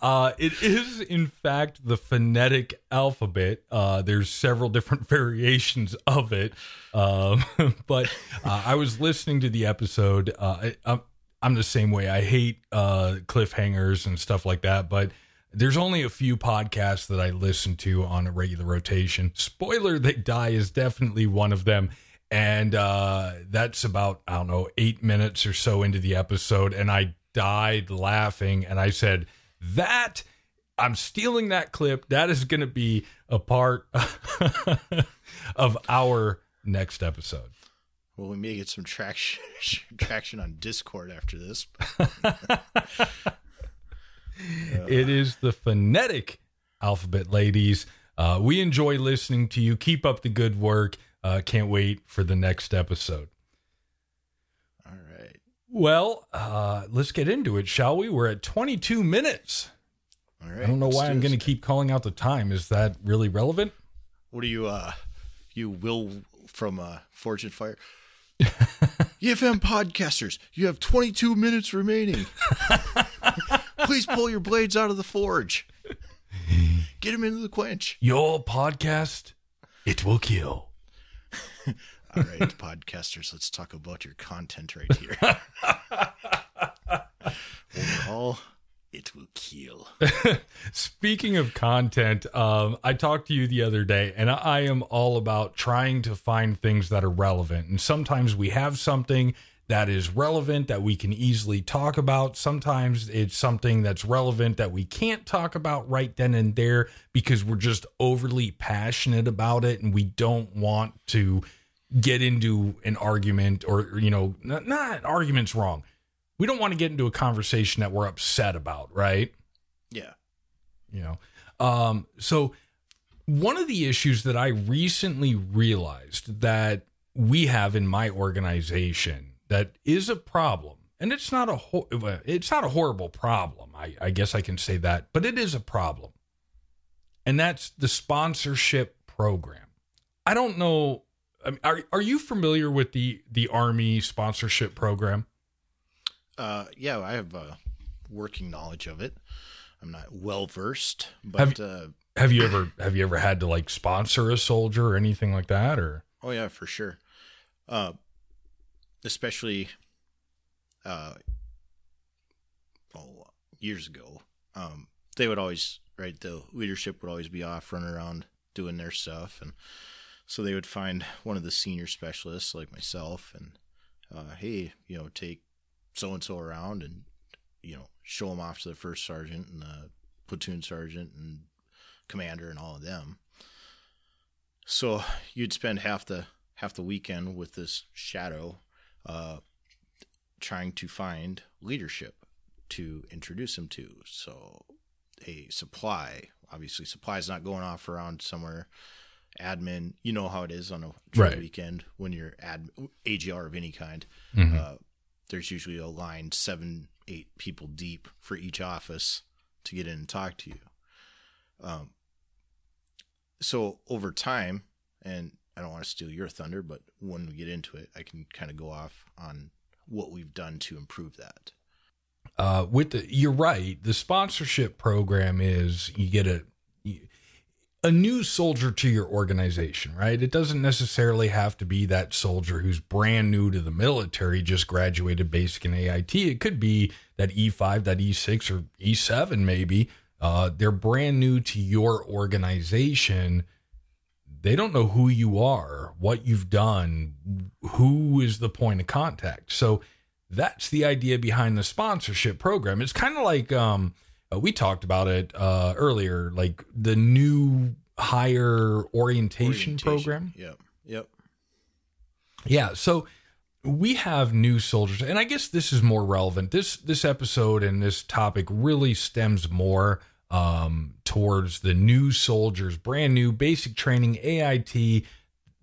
Uh, 0.02 0.32
it 0.38 0.62
is 0.62 1.00
in 1.00 1.26
fact 1.28 1.86
the 1.86 1.96
phonetic 1.96 2.80
alphabet. 2.92 3.62
Uh, 3.70 4.02
there's 4.02 4.28
several 4.30 4.68
different 4.68 5.08
variations 5.08 5.94
of 6.06 6.32
it, 6.32 6.52
um, 6.94 7.44
but 7.86 8.06
uh, 8.44 8.62
I 8.66 8.74
was 8.74 9.00
listening 9.00 9.40
to 9.40 9.50
the 9.50 9.66
episode. 9.66 10.34
Uh, 10.38 10.58
I, 10.62 10.76
I'm, 10.84 11.00
I'm 11.42 11.54
the 11.54 11.62
same 11.62 11.90
way. 11.90 12.08
I 12.08 12.20
hate 12.20 12.58
uh, 12.70 13.16
cliffhangers 13.26 14.06
and 14.06 14.18
stuff 14.18 14.44
like 14.46 14.62
that, 14.62 14.88
but. 14.88 15.10
There's 15.52 15.76
only 15.76 16.04
a 16.04 16.08
few 16.08 16.36
podcasts 16.36 17.08
that 17.08 17.18
I 17.18 17.30
listen 17.30 17.74
to 17.78 18.04
on 18.04 18.28
a 18.28 18.30
regular 18.30 18.64
rotation. 18.64 19.32
Spoiler, 19.34 19.98
They 19.98 20.12
Die 20.12 20.50
is 20.50 20.70
definitely 20.70 21.26
one 21.26 21.52
of 21.52 21.64
them. 21.64 21.90
And 22.30 22.74
uh, 22.74 23.32
that's 23.48 23.84
about, 23.84 24.22
I 24.28 24.34
don't 24.34 24.46
know, 24.46 24.68
eight 24.78 25.02
minutes 25.02 25.46
or 25.46 25.52
so 25.52 25.82
into 25.82 25.98
the 25.98 26.14
episode. 26.14 26.72
And 26.72 26.90
I 26.90 27.14
died 27.34 27.90
laughing. 27.90 28.64
And 28.64 28.78
I 28.78 28.90
said, 28.90 29.26
That, 29.60 30.22
I'm 30.78 30.94
stealing 30.94 31.48
that 31.48 31.72
clip. 31.72 32.08
That 32.08 32.30
is 32.30 32.44
going 32.44 32.60
to 32.60 32.66
be 32.68 33.04
a 33.28 33.38
part 33.38 33.88
of 35.56 35.76
our 35.88 36.40
next 36.64 37.02
episode. 37.02 37.50
Well, 38.16 38.28
we 38.28 38.36
may 38.36 38.56
get 38.56 38.68
some 38.68 38.84
traction 38.84 39.42
traction 39.96 40.40
on 40.40 40.56
Discord 40.58 41.10
after 41.10 41.38
this. 41.38 41.66
It 44.88 45.08
is 45.08 45.36
the 45.36 45.52
phonetic 45.52 46.40
alphabet, 46.82 47.30
ladies. 47.30 47.86
Uh, 48.16 48.38
we 48.40 48.60
enjoy 48.60 48.98
listening 48.98 49.48
to 49.48 49.60
you. 49.60 49.76
Keep 49.76 50.04
up 50.06 50.22
the 50.22 50.28
good 50.28 50.60
work. 50.60 50.96
Uh, 51.22 51.40
can't 51.44 51.68
wait 51.68 52.00
for 52.06 52.24
the 52.24 52.36
next 52.36 52.72
episode. 52.72 53.28
All 54.86 54.96
right. 55.18 55.36
Well, 55.68 56.26
uh, 56.32 56.84
let's 56.90 57.12
get 57.12 57.28
into 57.28 57.56
it, 57.56 57.68
shall 57.68 57.96
we? 57.96 58.08
We're 58.08 58.28
at 58.28 58.42
22 58.42 59.04
minutes. 59.04 59.70
All 60.42 60.50
right. 60.50 60.62
I 60.62 60.66
don't 60.66 60.78
know 60.78 60.88
why 60.88 61.06
do 61.06 61.12
I'm 61.12 61.20
going 61.20 61.32
to 61.32 61.38
keep 61.38 61.62
calling 61.62 61.90
out 61.90 62.02
the 62.02 62.10
time. 62.10 62.50
Is 62.50 62.68
that 62.68 62.96
really 63.04 63.28
relevant? 63.28 63.72
What 64.30 64.44
are 64.44 64.48
you, 64.48 64.66
uh, 64.66 64.92
you 65.54 65.68
Will 65.70 66.22
from 66.46 66.80
uh, 66.80 66.98
Forged 67.10 67.44
in 67.44 67.50
Fire? 67.50 67.76
EFM 68.40 69.56
podcasters, 69.60 70.38
you 70.54 70.66
have 70.66 70.80
22 70.80 71.34
minutes 71.36 71.74
remaining. 71.74 72.24
Please 73.84 74.06
pull 74.06 74.30
your 74.30 74.40
blades 74.40 74.76
out 74.76 74.90
of 74.90 74.96
the 74.96 75.02
forge. 75.02 75.68
Get 77.00 77.12
them 77.12 77.24
into 77.24 77.40
the 77.40 77.48
quench. 77.48 77.98
Your 78.00 78.42
podcast, 78.42 79.34
it 79.84 80.04
will 80.04 80.18
kill. 80.18 80.69
All 82.16 82.22
right, 82.22 82.56
podcasters, 82.58 83.32
let's 83.32 83.50
talk 83.50 83.72
about 83.72 84.04
your 84.04 84.14
content 84.14 84.74
right 84.74 84.92
here. 84.96 85.16
Overall, 87.76 88.38
it 88.92 89.14
will 89.14 89.28
kill. 89.34 89.88
Speaking 90.72 91.36
of 91.36 91.54
content, 91.54 92.26
um, 92.34 92.78
I 92.82 92.94
talked 92.94 93.28
to 93.28 93.34
you 93.34 93.46
the 93.46 93.62
other 93.62 93.84
day, 93.84 94.12
and 94.16 94.30
I 94.30 94.60
am 94.60 94.82
all 94.90 95.16
about 95.16 95.54
trying 95.54 96.02
to 96.02 96.16
find 96.16 96.58
things 96.58 96.88
that 96.88 97.04
are 97.04 97.10
relevant. 97.10 97.68
And 97.68 97.80
sometimes 97.80 98.34
we 98.34 98.50
have 98.50 98.78
something 98.78 99.34
that 99.70 99.88
is 99.88 100.10
relevant 100.10 100.68
that 100.68 100.82
we 100.82 100.96
can 100.96 101.12
easily 101.12 101.62
talk 101.62 101.96
about. 101.96 102.36
Sometimes 102.36 103.08
it's 103.08 103.36
something 103.36 103.82
that's 103.82 104.04
relevant 104.04 104.56
that 104.58 104.72
we 104.72 104.84
can't 104.84 105.24
talk 105.24 105.54
about 105.54 105.88
right 105.88 106.14
then 106.16 106.34
and 106.34 106.56
there 106.56 106.88
because 107.12 107.44
we're 107.44 107.56
just 107.56 107.86
overly 107.98 108.50
passionate 108.50 109.26
about 109.26 109.64
it 109.64 109.80
and 109.80 109.94
we 109.94 110.04
don't 110.04 110.54
want 110.54 110.94
to 111.08 111.42
get 112.00 112.22
into 112.22 112.74
an 112.84 112.96
argument 112.96 113.64
or, 113.66 113.98
you 113.98 114.10
know, 114.10 114.34
not, 114.42 114.66
not 114.66 115.04
argument's 115.04 115.54
wrong. 115.54 115.82
We 116.38 116.46
don't 116.46 116.58
want 116.58 116.72
to 116.72 116.78
get 116.78 116.90
into 116.90 117.06
a 117.06 117.10
conversation 117.10 117.80
that 117.80 117.92
we're 117.92 118.06
upset 118.06 118.56
about, 118.56 118.94
right? 118.94 119.32
Yeah. 119.90 120.12
you 120.92 121.02
know 121.02 121.18
um 121.64 122.06
so 122.18 122.54
one 123.26 123.56
of 123.56 123.66
the 123.68 123.86
issues 123.86 124.22
that 124.22 124.36
i 124.36 124.48
recently 124.48 125.34
realized 125.34 126.40
that 126.40 126.86
we 127.14 127.46
have 127.46 127.76
in 127.76 127.86
my 127.86 128.08
organization 128.08 129.29
that 129.50 129.72
is 129.84 130.08
a 130.08 130.16
problem. 130.16 130.78
And 130.98 131.12
it's 131.12 131.30
not 131.30 131.48
a 131.48 131.56
ho- 131.56 131.88
it's 132.24 132.50
not 132.50 132.64
a 132.64 132.70
horrible 132.70 133.08
problem. 133.08 133.70
I, 133.74 133.96
I 134.00 134.10
guess 134.10 134.34
i 134.34 134.40
can 134.40 134.58
say 134.58 134.76
that 134.78 135.08
but 135.12 135.26
it 135.26 135.38
is 135.38 135.54
a 135.54 135.60
problem. 135.60 136.12
And 137.26 137.38
that's 137.38 137.70
the 137.70 137.88
sponsorship 137.88 138.96
program. 139.06 139.66
I 140.24 140.32
don't 140.32 140.56
know 140.56 141.02
I 141.44 141.50
mean, 141.50 141.60
are, 141.64 141.82
are 141.92 142.00
you 142.00 142.18
familiar 142.18 142.70
with 142.70 142.92
the 142.92 143.22
the 143.30 143.48
army 143.48 144.00
sponsorship 144.00 144.74
program? 144.74 145.26
Uh, 146.38 146.66
yeah, 146.76 147.00
I 147.00 147.12
have 147.12 147.34
a 147.34 147.58
working 148.08 148.50
knowledge 148.50 148.86
of 148.86 149.00
it. 149.00 149.16
I'm 149.82 149.90
not 149.90 150.12
well 150.12 150.46
versed, 150.46 151.08
Have 151.36 151.54
but 151.54 151.60
uh, 151.60 151.86
have 152.16 152.32
you 152.32 152.44
ever 152.44 152.72
have 152.78 152.94
you 152.94 153.02
ever 153.02 153.18
had 153.18 153.40
to 153.40 153.46
like 153.46 153.70
sponsor 153.70 154.30
a 154.30 154.36
soldier 154.36 154.88
or 154.88 154.96
anything 154.96 155.32
like 155.32 155.46
that 155.46 155.78
or? 155.78 156.04
Oh 156.22 156.30
yeah, 156.30 156.48
for 156.48 156.66
sure. 156.66 156.98
Uh, 157.68 157.92
especially, 159.04 159.68
uh, 160.84 161.14
oh, 162.94 163.26
years 163.58 163.86
ago, 163.86 164.22
um, 164.54 164.88
they 165.16 165.28
would 165.28 165.38
always 165.38 165.80
right 165.98 166.18
the 166.20 166.42
leadership 166.52 167.02
would 167.02 167.10
always 167.10 167.28
be 167.28 167.42
off 167.42 167.72
running 167.72 167.88
around 167.88 168.26
doing 168.54 168.76
their 168.76 168.90
stuff, 168.90 169.40
and 169.42 169.52
so 170.26 170.42
they 170.42 170.54
would 170.54 170.66
find 170.66 171.04
one 171.24 171.36
of 171.36 171.42
the 171.42 171.50
senior 171.50 171.86
specialists 171.86 172.54
like 172.54 172.72
myself, 172.72 173.34
and 173.36 173.52
uh, 174.14 174.34
hey, 174.36 174.72
you 174.86 174.96
know, 174.96 175.08
take 175.08 175.42
so 175.94 176.14
and 176.14 176.22
so 176.22 176.38
around 176.38 176.82
and 176.82 177.02
you 177.62 177.76
know 177.76 177.86
show 178.02 178.30
them 178.30 178.40
off 178.40 178.60
to 178.60 178.68
the 178.68 178.74
first 178.74 179.04
sergeant 179.04 179.48
and 179.48 179.62
the 179.62 179.90
platoon 180.26 180.62
sergeant 180.62 181.10
and 181.16 181.40
commander 182.08 182.50
and 182.50 182.58
all 182.58 182.76
of 182.76 182.82
them. 182.82 183.18
So 184.66 185.02
you'd 185.34 185.52
spend 185.52 185.80
half 185.80 186.04
the 186.04 186.26
half 186.56 186.74
the 186.74 186.82
weekend 186.82 187.36
with 187.36 187.54
this 187.54 187.84
shadow, 187.92 188.60
uh, 189.06 189.38
trying 190.40 190.72
to 190.72 190.88
find 190.88 191.42
leadership 191.60 192.14
to 192.70 193.04
introduce 193.10 193.58
him 193.58 193.68
to. 193.68 193.96
So 194.06 194.64
a 195.26 195.48
supply, 195.50 196.28
obviously, 196.52 196.84
supply 196.84 197.18
is 197.18 197.28
not 197.28 197.44
going 197.44 197.62
off 197.62 197.88
around 197.88 198.22
somewhere. 198.22 198.68
Admin, 199.40 199.94
you 200.02 200.12
know 200.12 200.28
how 200.28 200.42
it 200.42 200.50
is 200.50 200.72
on 200.72 200.82
a 200.84 200.92
Right. 201.14 201.38
weekend 201.38 201.84
when 201.96 202.12
you're 202.12 202.34
ad 202.40 202.68
AGR 203.06 203.46
of 203.46 203.54
any 203.54 203.70
kind. 203.72 204.04
Mhm. 204.34 204.54
Uh, 204.56 204.78
there's 205.28 205.50
usually 205.50 205.76
a 205.78 205.86
line 205.86 206.32
seven, 206.32 206.88
eight 207.06 207.36
people 207.38 207.66
deep 207.68 208.08
for 208.18 208.36
each 208.36 208.60
office 208.60 209.22
to 209.64 209.76
get 209.76 209.86
in 209.86 209.98
and 210.00 210.08
talk 210.08 210.36
to 210.38 210.50
you. 210.50 210.58
Um, 211.60 211.90
so 213.40 213.80
over 213.88 214.12
time, 214.12 214.64
and 215.02 215.36
I 215.56 215.60
don't 215.60 215.70
want 215.70 215.84
to 215.84 215.90
steal 215.90 216.10
your 216.10 216.28
thunder, 216.28 216.62
but 216.62 216.80
when 217.00 217.26
we 217.26 217.32
get 217.34 217.48
into 217.48 217.76
it, 217.76 217.90
I 217.96 218.02
can 218.02 218.26
kind 218.32 218.50
of 218.50 218.56
go 218.56 218.70
off 218.70 219.04
on 219.18 219.50
what 219.88 220.10
we've 220.10 220.32
done 220.32 220.58
to 220.60 220.76
improve 220.76 221.16
that. 221.16 221.52
uh, 222.38 222.66
with 222.70 222.90
the 222.90 223.04
you're 223.12 223.32
right 223.32 223.82
the 223.82 223.92
sponsorship 223.94 224.78
program 224.78 225.40
is 225.40 225.90
you 225.96 226.08
get 226.08 226.26
a 226.26 226.44
a 227.82 227.90
new 227.90 228.22
soldier 228.22 228.70
to 228.70 228.88
your 228.88 229.06
organization 229.06 229.94
right? 229.96 230.22
It 230.22 230.30
doesn't 230.30 230.60
necessarily 230.60 231.28
have 231.28 231.56
to 231.58 231.64
be 231.64 231.86
that 231.86 232.12
soldier 232.12 232.60
who's 232.60 232.78
brand 232.78 233.30
new 233.30 233.50
to 233.50 233.58
the 233.60 233.70
military 233.70 234.42
just 234.42 234.66
graduated 234.66 235.30
basic 235.30 235.64
and 235.64 235.74
ait 235.74 236.14
it 236.14 236.40
could 236.40 236.60
be 236.60 236.92
that 237.16 237.30
e5 237.34 237.84
that 237.84 237.98
e6 237.98 238.50
or 238.50 238.64
e7 238.80 239.38
maybe. 239.38 239.88
Uh, 240.20 240.50
they're 240.54 240.70
brand 240.70 241.18
new 241.18 241.40
to 241.40 241.58
your 241.58 242.04
organization 242.04 243.44
they 244.42 244.56
don't 244.56 244.72
know 244.72 244.86
who 244.88 245.08
you 245.08 245.38
are 245.38 245.94
what 245.98 246.26
you've 246.26 246.50
done 246.50 247.14
who 247.72 248.20
is 248.20 248.38
the 248.38 248.48
point 248.48 248.80
of 248.80 248.86
contact 248.86 249.52
so 249.52 249.80
that's 250.30 250.68
the 250.68 250.84
idea 250.84 251.18
behind 251.18 251.58
the 251.58 251.64
sponsorship 251.64 252.38
program. 252.38 252.80
It's 252.80 252.92
kind 252.92 253.16
of 253.16 253.24
like 253.24 253.52
um, 253.52 253.94
uh, 254.32 254.38
we 254.38 254.52
talked 254.52 254.84
about 254.84 255.08
it 255.08 255.32
uh, 255.34 255.74
earlier, 255.76 256.30
like 256.32 256.64
the 256.74 256.94
new 256.94 257.74
hire 257.98 258.84
orientation, 258.94 259.76
program. 259.76 260.32
Yep. 260.36 260.58
Yep. 260.86 261.08
Yeah, 262.46 262.72
so 262.74 263.06
we 263.64 263.94
have 263.94 264.32
new 264.32 264.60
soldiers, 264.60 265.02
and 265.02 265.18
I 265.18 265.24
guess 265.24 265.48
this 265.48 265.72
is 265.72 265.82
more 265.82 266.04
relevant. 266.04 266.52
This 266.52 266.76
this 266.76 267.04
episode 267.04 267.62
and 267.62 267.82
this 267.82 268.02
topic 268.02 268.46
really 268.48 268.94
stems 268.94 269.50
more 269.50 270.00
um, 270.30 270.94
towards 271.04 271.60
the 271.60 271.74
new 271.74 272.12
soldiers, 272.12 272.76
brand 272.76 273.14
new 273.14 273.32
basic 273.32 273.74
training 273.74 274.18
AIT. 274.22 275.04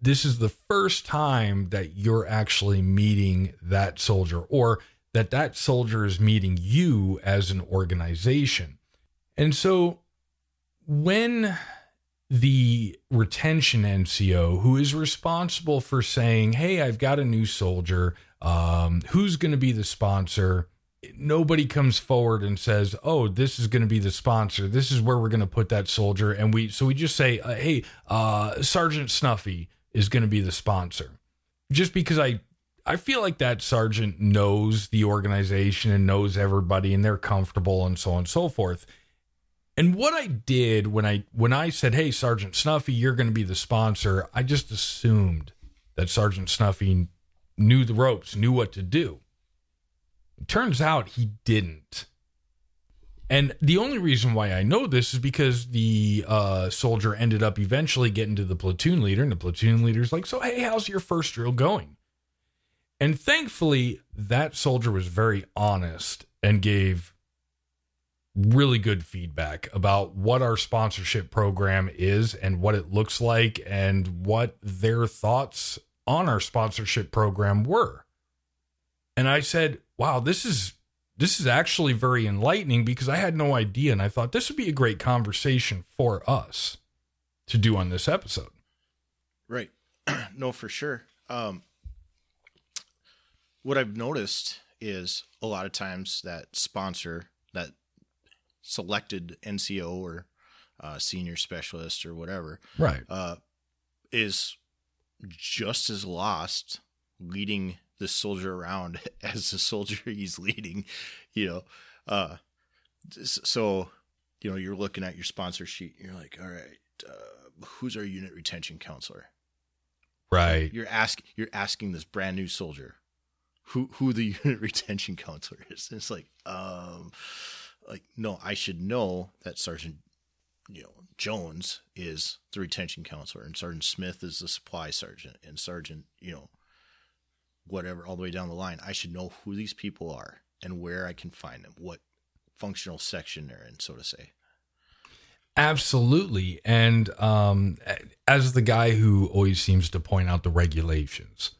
This 0.01 0.25
is 0.25 0.39
the 0.39 0.49
first 0.49 1.05
time 1.05 1.69
that 1.69 1.95
you're 1.95 2.27
actually 2.27 2.81
meeting 2.81 3.53
that 3.61 3.99
soldier, 3.99 4.41
or 4.41 4.79
that 5.13 5.31
that 5.31 5.55
soldier 5.55 6.05
is 6.05 6.19
meeting 6.19 6.57
you 6.59 7.19
as 7.23 7.49
an 7.49 7.61
organization. 7.61 8.77
And 9.35 9.55
so 9.55 9.99
when 10.85 11.57
the 12.29 12.97
retention 13.09 13.83
NCO 13.83 14.61
who 14.61 14.75
is 14.77 14.93
responsible 14.93 15.79
for 15.79 16.01
saying, 16.01 16.53
Hey, 16.53 16.81
I've 16.81 16.97
got 16.97 17.19
a 17.19 17.25
new 17.25 17.45
soldier. 17.45 18.15
Um, 18.41 19.01
who's 19.09 19.37
going 19.37 19.51
to 19.51 19.57
be 19.57 19.71
the 19.71 19.83
sponsor? 19.83 20.67
Nobody 21.15 21.65
comes 21.65 21.99
forward 21.99 22.43
and 22.43 22.57
says, 22.57 22.95
Oh, 23.03 23.27
this 23.27 23.59
is 23.59 23.67
going 23.67 23.83
to 23.83 23.87
be 23.87 23.99
the 23.99 24.11
sponsor. 24.11 24.67
This 24.67 24.91
is 24.91 25.01
where 25.01 25.17
we're 25.17 25.29
going 25.29 25.39
to 25.41 25.47
put 25.47 25.69
that 25.69 25.87
soldier. 25.87 26.31
And 26.31 26.53
we, 26.53 26.69
so 26.69 26.85
we 26.85 26.93
just 26.93 27.15
say, 27.15 27.39
uh, 27.39 27.53
Hey, 27.53 27.83
uh, 28.07 28.61
Sergeant 28.61 29.11
Snuffy 29.11 29.69
is 29.93 30.09
going 30.09 30.23
to 30.23 30.27
be 30.27 30.41
the 30.41 30.51
sponsor. 30.51 31.11
Just 31.71 31.93
because 31.93 32.17
I, 32.17 32.39
I 32.85 32.95
feel 32.95 33.21
like 33.21 33.37
that 33.39 33.61
sergeant 33.61 34.21
knows 34.21 34.87
the 34.87 35.03
organization 35.03 35.91
and 35.91 36.07
knows 36.07 36.37
everybody 36.37 36.93
and 36.93 37.03
they're 37.03 37.17
comfortable 37.17 37.85
and 37.85 37.99
so 37.99 38.11
on 38.11 38.19
and 38.19 38.27
so 38.27 38.47
forth. 38.47 38.85
And 39.75 39.93
what 39.93 40.13
I 40.13 40.27
did 40.27 40.87
when 40.87 41.05
I 41.05 41.23
when 41.33 41.53
I 41.53 41.69
said, 41.69 41.93
"Hey, 41.93 42.09
Sergeant 42.09 42.55
Snuffy, 42.55 42.93
you're 42.93 43.13
going 43.13 43.27
to 43.27 43.33
be 43.33 43.43
the 43.43 43.53
sponsor," 43.53 44.27
I 44.33 44.41
just 44.41 44.71
assumed 44.71 45.51
that 45.95 46.09
Sergeant 46.09 46.49
Snuffy 46.49 47.09
knew 47.57 47.85
the 47.85 47.93
ropes, 47.93 48.35
knew 48.35 48.51
what 48.51 48.71
to 48.71 48.81
do. 48.81 49.19
Turns 50.45 50.81
out 50.81 51.09
he 51.09 51.31
didn't. 51.45 52.05
And 53.29 53.55
the 53.61 53.77
only 53.77 53.97
reason 53.97 54.33
why 54.33 54.53
I 54.53 54.63
know 54.63 54.87
this 54.87 55.13
is 55.13 55.19
because 55.19 55.67
the 55.67 56.23
uh, 56.27 56.69
soldier 56.69 57.13
ended 57.13 57.43
up 57.43 57.59
eventually 57.59 58.09
getting 58.09 58.35
to 58.37 58.45
the 58.45 58.55
platoon 58.55 59.01
leader, 59.01 59.23
and 59.23 59.31
the 59.31 59.35
platoon 59.35 59.83
leader's 59.83 60.13
like, 60.13 60.25
"So, 60.25 60.39
hey, 60.39 60.61
how's 60.61 60.87
your 60.87 61.01
first 61.01 61.33
drill 61.33 61.51
going?" 61.51 61.97
And 62.99 63.19
thankfully, 63.19 64.01
that 64.15 64.55
soldier 64.55 64.91
was 64.91 65.07
very 65.07 65.45
honest 65.55 66.25
and 66.41 66.61
gave 66.61 67.13
really 68.35 68.79
good 68.79 69.03
feedback 69.03 69.67
about 69.73 70.15
what 70.15 70.41
our 70.41 70.55
sponsorship 70.55 71.31
program 71.31 71.89
is 71.93 72.33
and 72.35 72.61
what 72.61 72.75
it 72.75 72.93
looks 72.93 73.19
like 73.19 73.59
and 73.65 74.25
what 74.25 74.57
their 74.61 75.07
thoughts 75.07 75.79
on 76.05 76.29
our 76.29 76.39
sponsorship 76.39 77.11
program 77.11 77.63
were. 77.63 78.05
And 79.15 79.27
I 79.27 79.39
said, 79.39 79.79
"Wow, 79.97 80.19
this 80.19 80.45
is 80.45 80.73
this 81.15 81.39
is 81.39 81.47
actually 81.47 81.93
very 81.93 82.27
enlightening 82.27 82.85
because 82.85 83.09
I 83.09 83.15
had 83.15 83.35
no 83.35 83.55
idea 83.55 83.91
and 83.91 84.01
I 84.01 84.07
thought 84.09 84.31
this 84.31 84.49
would 84.49 84.57
be 84.57 84.69
a 84.69 84.73
great 84.73 84.99
conversation 84.99 85.83
for 85.95 86.27
us 86.29 86.77
to 87.47 87.57
do 87.57 87.75
on 87.77 87.89
this 87.89 88.07
episode." 88.07 88.49
Right. 89.47 89.71
no, 90.35 90.51
for 90.51 90.69
sure. 90.69 91.03
Um, 91.29 91.63
what 93.63 93.77
I've 93.77 93.97
noticed 93.97 94.59
is 94.79 95.23
a 95.41 95.47
lot 95.47 95.65
of 95.65 95.71
times 95.71 96.21
that 96.23 96.55
sponsor, 96.55 97.29
that 97.53 97.71
selected 98.61 99.37
NCO 99.43 99.91
or 99.91 100.25
uh, 100.79 100.99
senior 100.99 101.35
specialist 101.35 102.05
or 102.05 102.13
whatever, 102.13 102.59
Right. 102.77 103.01
uh, 103.09 103.37
is 104.11 104.57
just 105.27 105.89
as 105.89 106.05
lost 106.05 106.79
leading 107.19 107.77
the 107.99 108.07
soldier 108.07 108.53
around 108.55 108.99
as 109.23 109.51
the 109.51 109.59
soldier 109.59 109.99
he's 110.05 110.39
leading, 110.39 110.85
you 111.33 111.47
know. 111.47 111.61
Uh, 112.07 112.37
so, 113.11 113.89
you 114.41 114.49
know, 114.49 114.55
you're 114.55 114.75
looking 114.75 115.03
at 115.03 115.15
your 115.15 115.23
sponsor 115.23 115.65
sheet 115.65 115.95
and 115.97 116.07
you're 116.07 116.19
like, 116.19 116.37
all 116.41 116.49
right, 116.49 116.77
uh, 117.07 117.65
who's 117.65 117.97
our 117.97 118.03
unit 118.03 118.33
retention 118.33 118.77
counselor? 118.77 119.25
Right. 120.31 120.71
You're 120.73 120.87
asking 120.87 121.25
you're 121.35 121.47
asking 121.53 121.93
this 121.93 122.03
brand 122.03 122.35
new 122.35 122.47
soldier 122.47 122.95
who 123.67 123.89
who 123.93 124.11
the 124.13 124.35
unit 124.43 124.59
retention 124.59 125.15
counselor 125.15 125.65
is. 125.69 125.87
And 125.89 125.97
it's 125.97 126.11
like, 126.11 126.27
um 126.45 127.11
like 127.87 128.03
no, 128.17 128.39
I 128.43 128.53
should 128.53 128.81
know 128.81 129.29
that 129.43 129.57
Sergeant 129.57 129.97
you 130.69 130.83
know, 130.83 130.89
Jones 131.17 131.81
is 131.95 132.39
the 132.51 132.59
retention 132.59 133.03
counselor 133.03 133.43
and 133.43 133.55
Sergeant 133.55 133.85
Smith 133.85 134.23
is 134.23 134.39
the 134.39 134.47
supply 134.47 134.89
sergeant 134.89 135.37
and 135.45 135.57
Sergeant, 135.57 136.05
you 136.19 136.33
know, 136.33 136.49
whatever 137.69 138.05
all 138.05 138.15
the 138.15 138.21
way 138.21 138.31
down 138.31 138.47
the 138.47 138.55
line. 138.55 138.79
I 138.85 138.91
should 138.91 139.13
know 139.13 139.31
who 139.43 139.55
these 139.55 139.73
people 139.73 140.11
are 140.11 140.41
and 140.63 140.79
where 140.79 141.07
I 141.07 141.13
can 141.13 141.31
find 141.31 141.63
them, 141.63 141.73
what 141.77 141.99
functional 142.57 142.97
section 142.97 143.47
they're 143.47 143.65
in, 143.67 143.79
so 143.79 143.93
to 143.93 144.03
say. 144.03 144.31
Absolutely. 145.55 146.61
And 146.63 147.09
um, 147.19 147.77
as 148.27 148.53
the 148.53 148.61
guy 148.61 148.91
who 148.91 149.27
always 149.27 149.59
seems 149.59 149.89
to 149.89 149.99
point 149.99 150.29
out 150.29 150.43
the 150.43 150.51
regulations, 150.51 151.51